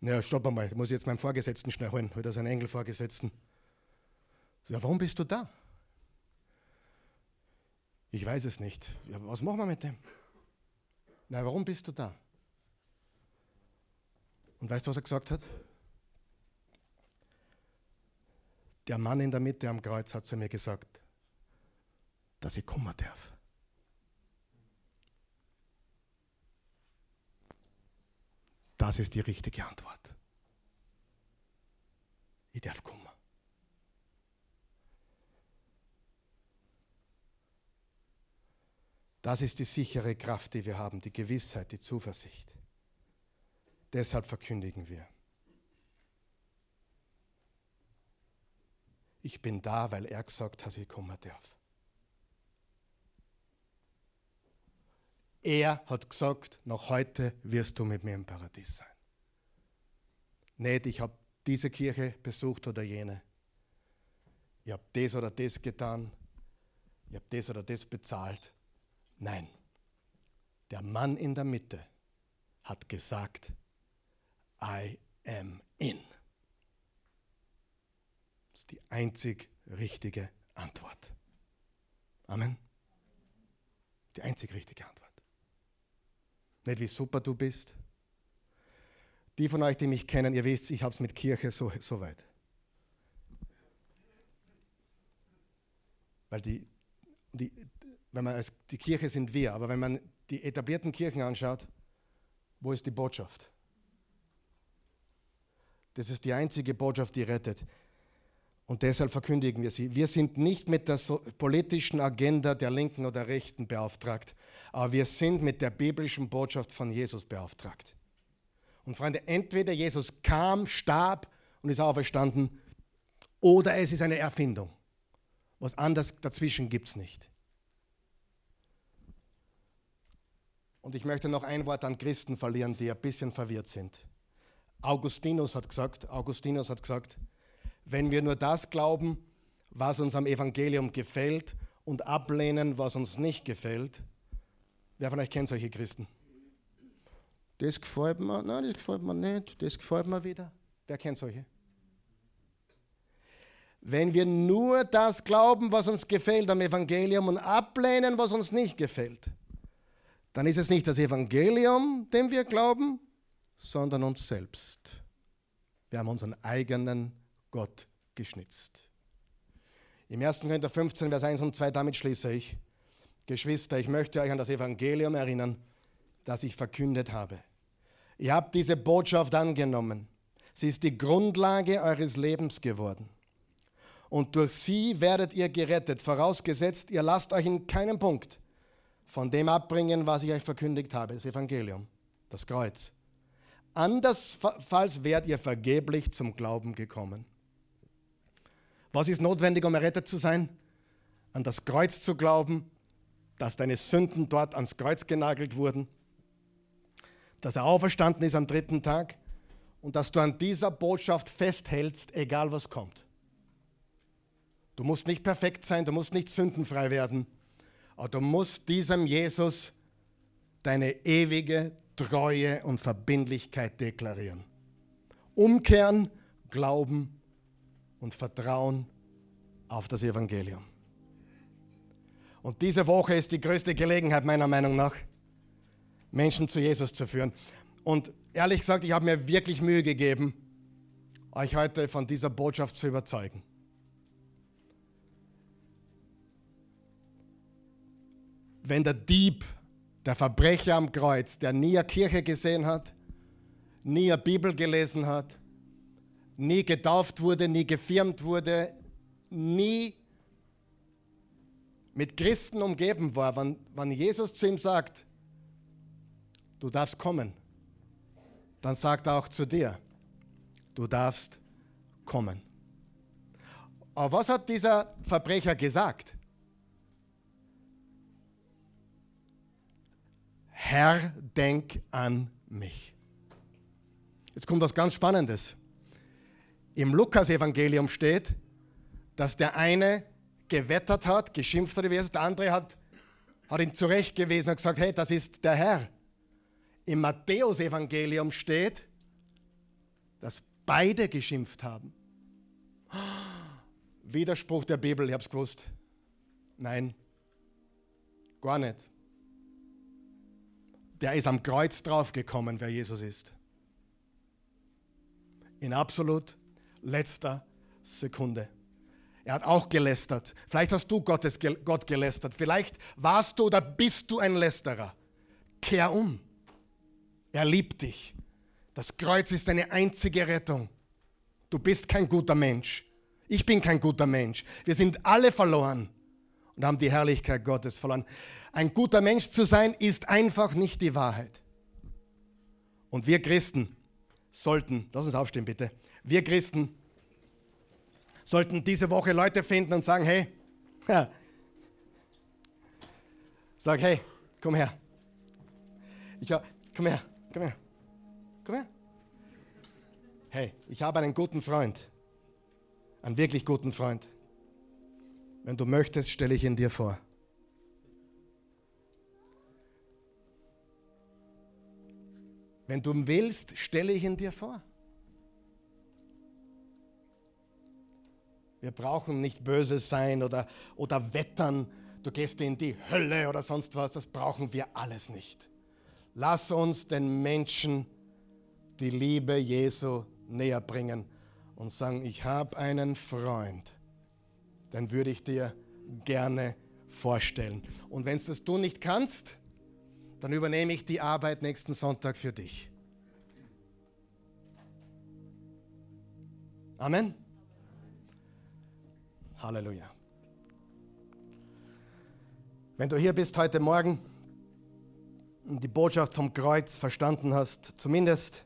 [0.00, 3.32] Ja, stopp einmal, ich muss jetzt meinen Vorgesetzten schnell holen, heute ist ein Engel Vorgesetzten.
[4.68, 5.48] Ja, warum bist du da?
[8.10, 8.90] Ich weiß es nicht.
[9.06, 9.96] Ja, was machen wir mit dem?
[11.28, 12.14] Na, warum bist du da?
[14.60, 15.40] Und weißt du, was er gesagt hat?
[18.86, 21.00] Der Mann in der Mitte am Kreuz hat zu mir gesagt,
[22.40, 23.32] dass ich kommen darf.
[28.76, 30.14] Das ist die richtige Antwort.
[32.52, 33.08] Ich darf kommen.
[39.22, 42.54] Das ist die sichere Kraft, die wir haben, die Gewissheit, die Zuversicht.
[43.92, 45.08] Deshalb verkündigen wir.
[49.26, 51.42] Ich bin da, weil er gesagt hat, dass ich kommen darf.
[55.42, 58.86] Er hat gesagt, noch heute wirst du mit mir im Paradies sein.
[60.58, 63.20] Nicht, ich habe diese Kirche besucht oder jene.
[64.64, 66.12] Ich habe das oder das getan.
[67.08, 68.52] Ich habe das oder das bezahlt.
[69.18, 69.48] Nein,
[70.70, 71.84] der Mann in der Mitte
[72.62, 73.50] hat gesagt,
[74.62, 74.96] I
[75.26, 76.15] am in.
[78.56, 81.12] Das ist die einzig richtige Antwort.
[82.26, 82.56] Amen.
[84.16, 85.12] Die einzig richtige Antwort.
[86.64, 87.74] Nicht wie super du bist.
[89.36, 92.00] Die von euch, die mich kennen, ihr wisst, ich habe es mit Kirche so, so
[92.00, 92.24] weit.
[96.30, 96.66] Weil die,
[97.34, 97.52] die,
[98.12, 100.00] wenn man als, die Kirche sind wir, aber wenn man
[100.30, 101.68] die etablierten Kirchen anschaut,
[102.60, 103.50] wo ist die Botschaft?
[105.92, 107.62] Das ist die einzige Botschaft, die rettet.
[108.66, 109.94] Und deshalb verkündigen wir sie.
[109.94, 114.34] Wir sind nicht mit der so politischen Agenda der Linken oder Rechten beauftragt,
[114.72, 117.94] aber wir sind mit der biblischen Botschaft von Jesus beauftragt.
[118.84, 121.28] Und Freunde, entweder Jesus kam, starb
[121.62, 122.60] und ist auferstanden,
[123.40, 124.70] oder es ist eine Erfindung.
[125.60, 127.30] Was anderes dazwischen gibt es nicht.
[130.82, 134.04] Und ich möchte noch ein Wort an Christen verlieren, die ein bisschen verwirrt sind.
[134.82, 137.18] Augustinus hat gesagt, Augustinus hat gesagt,
[137.86, 139.16] wenn wir nur das glauben,
[139.70, 144.02] was uns am Evangelium gefällt und ablehnen, was uns nicht gefällt.
[144.98, 146.06] Wer von euch kennt solche Christen?
[147.58, 150.52] Das gefällt mir, nein, das gefällt mir nicht, das gefällt mir wieder.
[150.86, 151.46] Wer kennt solche?
[153.80, 158.76] Wenn wir nur das glauben, was uns gefällt am Evangelium und ablehnen, was uns nicht
[158.76, 159.30] gefällt,
[160.32, 162.98] dann ist es nicht das Evangelium, dem wir glauben,
[163.56, 164.96] sondern uns selbst.
[165.88, 167.12] Wir haben unseren eigenen
[167.56, 168.86] Gott geschnitzt.
[170.10, 170.40] Im 1.
[170.40, 172.54] Korinther 15, Vers 1 und 2, damit schließe ich.
[173.24, 175.56] Geschwister, ich möchte euch an das Evangelium erinnern,
[176.24, 177.38] das ich verkündet habe.
[178.18, 180.06] Ihr habt diese Botschaft angenommen.
[180.52, 183.08] Sie ist die Grundlage eures Lebens geworden.
[184.10, 188.38] Und durch sie werdet ihr gerettet, vorausgesetzt, ihr lasst euch in keinem Punkt
[189.06, 191.86] von dem abbringen, was ich euch verkündigt habe, das Evangelium,
[192.28, 192.92] das Kreuz.
[193.72, 197.24] Andernfalls wärt ihr vergeblich zum Glauben gekommen.
[198.96, 200.48] Was ist notwendig, um errettet zu sein?
[201.34, 202.70] An das Kreuz zu glauben,
[203.36, 205.86] dass deine Sünden dort ans Kreuz genagelt wurden,
[207.42, 209.18] dass er auferstanden ist am dritten Tag
[209.82, 213.04] und dass du an dieser Botschaft festhältst, egal was kommt.
[214.76, 217.26] Du musst nicht perfekt sein, du musst nicht sündenfrei werden,
[217.96, 219.74] aber du musst diesem Jesus
[220.62, 224.42] deine ewige Treue und Verbindlichkeit deklarieren.
[225.34, 226.10] Umkehren,
[226.48, 227.15] glauben
[228.00, 228.86] und Vertrauen
[229.68, 230.62] auf das Evangelium.
[232.42, 234.94] Und diese Woche ist die größte Gelegenheit meiner Meinung nach,
[236.12, 237.32] Menschen zu Jesus zu führen.
[237.82, 240.34] Und ehrlich gesagt, ich habe mir wirklich Mühe gegeben,
[241.32, 243.42] euch heute von dieser Botschaft zu überzeugen.
[248.62, 249.44] Wenn der Dieb,
[250.04, 252.94] der Verbrecher am Kreuz, der nie eine Kirche gesehen hat,
[253.84, 255.38] nie eine Bibel gelesen hat,
[256.36, 258.72] nie getauft wurde, nie gefirmt wurde,
[259.30, 259.94] nie
[261.94, 265.04] mit Christen umgeben war, wenn, wenn Jesus zu ihm sagt,
[266.60, 267.32] du darfst kommen,
[268.60, 269.78] dann sagt er auch zu dir,
[270.74, 271.38] du darfst
[272.04, 272.42] kommen.
[273.94, 276.14] Aber was hat dieser Verbrecher gesagt?
[280.50, 282.92] Herr, denk an mich.
[284.34, 285.56] Jetzt kommt was ganz Spannendes.
[286.76, 288.34] Im Lukas-Evangelium steht,
[289.16, 290.04] dass der eine
[290.46, 292.78] gewettert hat, geschimpft hat, der andere hat,
[293.48, 295.88] hat ihn zurechtgewiesen und gesagt, hey, das ist der Herr.
[296.84, 298.86] Im Matthäus-Evangelium steht,
[300.20, 301.94] dass beide geschimpft haben.
[304.02, 305.64] Widerspruch der Bibel, ich habe es gewusst.
[306.58, 306.94] Nein,
[308.42, 308.84] gar nicht.
[311.00, 313.32] Der ist am Kreuz draufgekommen, wer Jesus ist.
[315.58, 316.36] In absolut
[316.86, 317.44] letzter
[317.82, 318.48] Sekunde.
[319.24, 320.34] Er hat auch gelästert.
[320.48, 322.32] Vielleicht hast du Gottes, Gott gelästert.
[322.32, 324.94] Vielleicht warst du oder bist du ein Lästerer.
[325.60, 326.20] Kehr um.
[327.32, 328.14] Er liebt dich.
[328.72, 330.68] Das Kreuz ist deine einzige Rettung.
[331.50, 332.84] Du bist kein guter Mensch.
[333.28, 334.44] Ich bin kein guter Mensch.
[334.64, 335.88] Wir sind alle verloren
[336.54, 338.04] und haben die Herrlichkeit Gottes verloren.
[338.52, 341.42] Ein guter Mensch zu sein, ist einfach nicht die Wahrheit.
[342.90, 343.76] Und wir Christen
[344.30, 345.72] sollten, lass uns aufstehen bitte,
[346.06, 346.74] wir Christen
[348.24, 350.28] sollten diese Woche Leute finden und sagen, hey,
[350.88, 351.10] ja,
[353.58, 354.00] sag, hey,
[354.40, 354.72] komm her.
[356.20, 356.32] Ich,
[356.74, 357.02] komm her,
[357.32, 357.56] komm her,
[358.44, 358.66] komm her.
[360.28, 361.88] Hey, ich habe einen guten Freund,
[363.02, 364.06] einen wirklich guten Freund.
[365.42, 366.98] Wenn du möchtest, stelle ich ihn dir vor.
[372.68, 374.62] Wenn du willst, stelle ich ihn dir vor.
[378.66, 381.68] Wir brauchen nicht böses sein oder, oder wettern,
[382.02, 383.92] du gehst in die Hölle oder sonst was.
[383.92, 385.48] Das brauchen wir alles nicht.
[386.16, 387.86] Lass uns den Menschen
[388.80, 391.04] die Liebe Jesu näher bringen
[391.54, 393.72] und sagen, ich habe einen Freund,
[394.72, 395.54] den würde ich dir
[396.04, 396.56] gerne
[396.88, 397.62] vorstellen.
[397.88, 399.36] Und wenn es das du nicht kannst,
[400.18, 402.68] dann übernehme ich die Arbeit nächsten Sonntag für dich.
[406.78, 407.25] Amen.
[409.46, 409.88] Halleluja.
[412.76, 414.00] Wenn du hier bist heute Morgen
[415.46, 418.44] und die Botschaft vom Kreuz verstanden hast, zumindest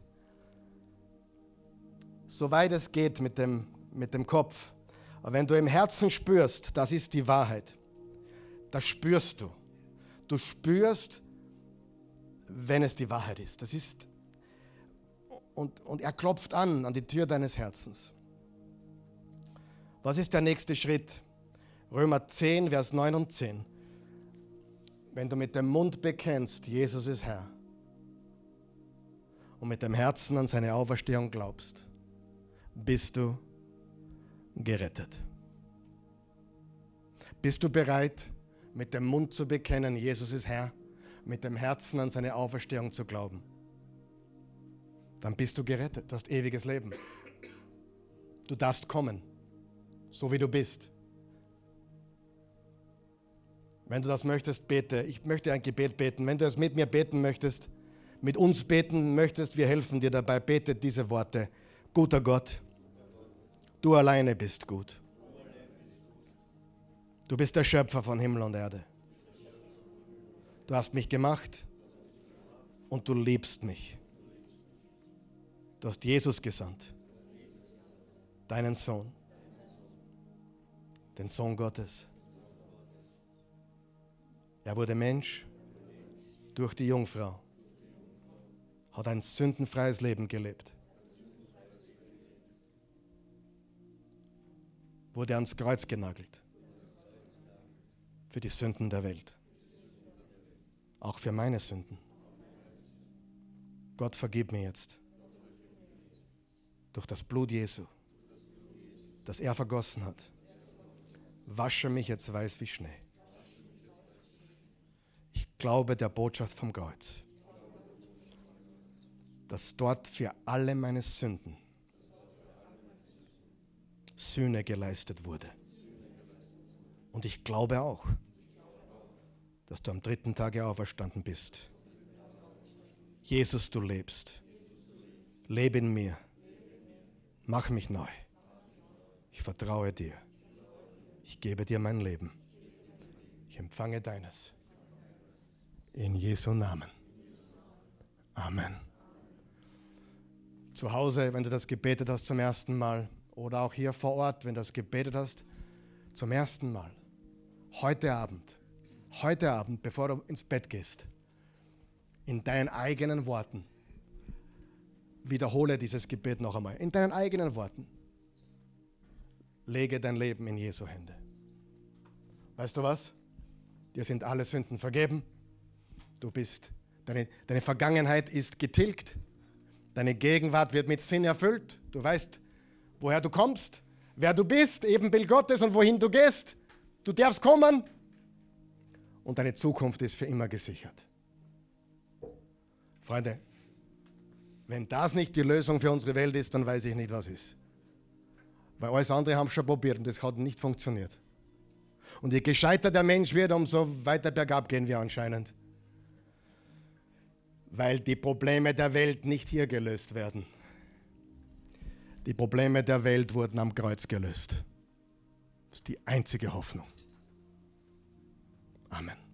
[2.26, 4.72] soweit es geht mit dem, mit dem Kopf,
[5.22, 7.72] aber wenn du im Herzen spürst, das ist die Wahrheit,
[8.70, 9.50] das spürst du.
[10.28, 11.22] Du spürst,
[12.46, 13.62] wenn es die Wahrheit ist.
[13.62, 14.06] Das ist
[15.54, 18.12] und, und er klopft an an die Tür deines Herzens.
[20.02, 21.20] Was ist der nächste Schritt?
[21.92, 23.64] Römer 10, Vers 9 und 10.
[25.12, 27.50] Wenn du mit dem Mund bekennst, Jesus ist Herr,
[29.58, 31.84] und mit dem Herzen an seine Auferstehung glaubst,
[32.74, 33.36] bist du
[34.56, 35.20] gerettet.
[37.42, 38.30] Bist du bereit,
[38.72, 40.72] mit dem Mund zu bekennen, Jesus ist Herr,
[41.26, 43.42] mit dem Herzen an seine Auferstehung zu glauben?
[45.20, 46.92] Dann bist du gerettet, du hast ewiges Leben.
[48.46, 49.29] Du darfst kommen
[50.10, 50.88] so wie du bist.
[53.86, 55.02] Wenn du das möchtest, bete.
[55.02, 56.26] Ich möchte ein Gebet beten.
[56.26, 57.68] Wenn du es mit mir beten möchtest,
[58.20, 60.38] mit uns beten möchtest, wir helfen dir dabei.
[60.38, 61.48] Bete diese Worte.
[61.92, 62.60] Guter Gott,
[63.80, 65.00] du alleine bist gut.
[67.28, 68.84] Du bist der Schöpfer von Himmel und Erde.
[70.66, 71.64] Du hast mich gemacht
[72.88, 73.98] und du liebst mich.
[75.80, 76.94] Du hast Jesus gesandt,
[78.46, 79.12] deinen Sohn
[81.20, 82.06] den Sohn Gottes.
[84.64, 85.46] Er wurde Mensch
[86.54, 87.38] durch die Jungfrau,
[88.92, 90.72] hat ein sündenfreies Leben gelebt,
[95.12, 96.40] wurde ans Kreuz genagelt
[98.30, 99.34] für die Sünden der Welt,
[101.00, 101.98] auch für meine Sünden.
[103.98, 104.98] Gott vergib mir jetzt
[106.94, 107.84] durch das Blut Jesu,
[109.26, 110.30] das er vergossen hat
[111.56, 113.02] wasche mich jetzt weiß wie Schnee.
[115.32, 117.22] Ich glaube der Botschaft vom Kreuz,
[119.48, 121.56] dass dort für alle meine Sünden
[124.14, 125.50] Sühne geleistet wurde.
[127.12, 128.06] Und ich glaube auch,
[129.66, 131.70] dass du am dritten Tage auferstanden bist.
[133.24, 134.42] Jesus, du lebst.
[135.48, 136.16] Lebe in mir.
[137.46, 138.08] Mach mich neu.
[139.32, 140.14] Ich vertraue dir
[141.30, 142.32] ich gebe dir mein Leben.
[143.48, 144.52] Ich empfange deines.
[145.92, 146.90] In Jesu Namen.
[148.34, 148.80] Amen.
[150.72, 154.44] Zu Hause, wenn du das gebetet hast zum ersten Mal, oder auch hier vor Ort,
[154.44, 155.44] wenn du das gebetet hast
[156.14, 156.90] zum ersten Mal,
[157.80, 158.58] heute Abend,
[159.22, 161.06] heute Abend, bevor du ins Bett gehst,
[162.26, 163.64] in deinen eigenen Worten,
[165.22, 167.86] wiederhole dieses Gebet noch einmal, in deinen eigenen Worten.
[169.66, 171.19] Lege dein Leben in Jesu Hände.
[172.60, 173.10] Weißt du was?
[173.94, 175.22] Dir sind alle Sünden vergeben.
[176.20, 176.70] Du bist,
[177.06, 179.16] deine, deine Vergangenheit ist getilgt.
[179.94, 181.78] Deine Gegenwart wird mit Sinn erfüllt.
[181.90, 182.38] Du weißt,
[182.98, 183.80] woher du kommst,
[184.14, 186.54] wer du bist, Ebenbild Gottes und wohin du gehst.
[187.02, 187.82] Du darfst kommen
[189.24, 191.06] und deine Zukunft ist für immer gesichert.
[193.00, 193.40] Freunde,
[194.66, 197.56] wenn das nicht die Lösung für unsere Welt ist, dann weiß ich nicht, was ist.
[198.78, 201.18] Weil alles andere haben schon probiert und das hat nicht funktioniert.
[202.20, 205.54] Und je gescheiter der Mensch wird, umso weiter bergab gehen wir anscheinend.
[207.70, 210.44] Weil die Probleme der Welt nicht hier gelöst werden.
[212.26, 214.62] Die Probleme der Welt wurden am Kreuz gelöst.
[215.70, 216.86] Das ist die einzige Hoffnung.
[218.90, 219.29] Amen.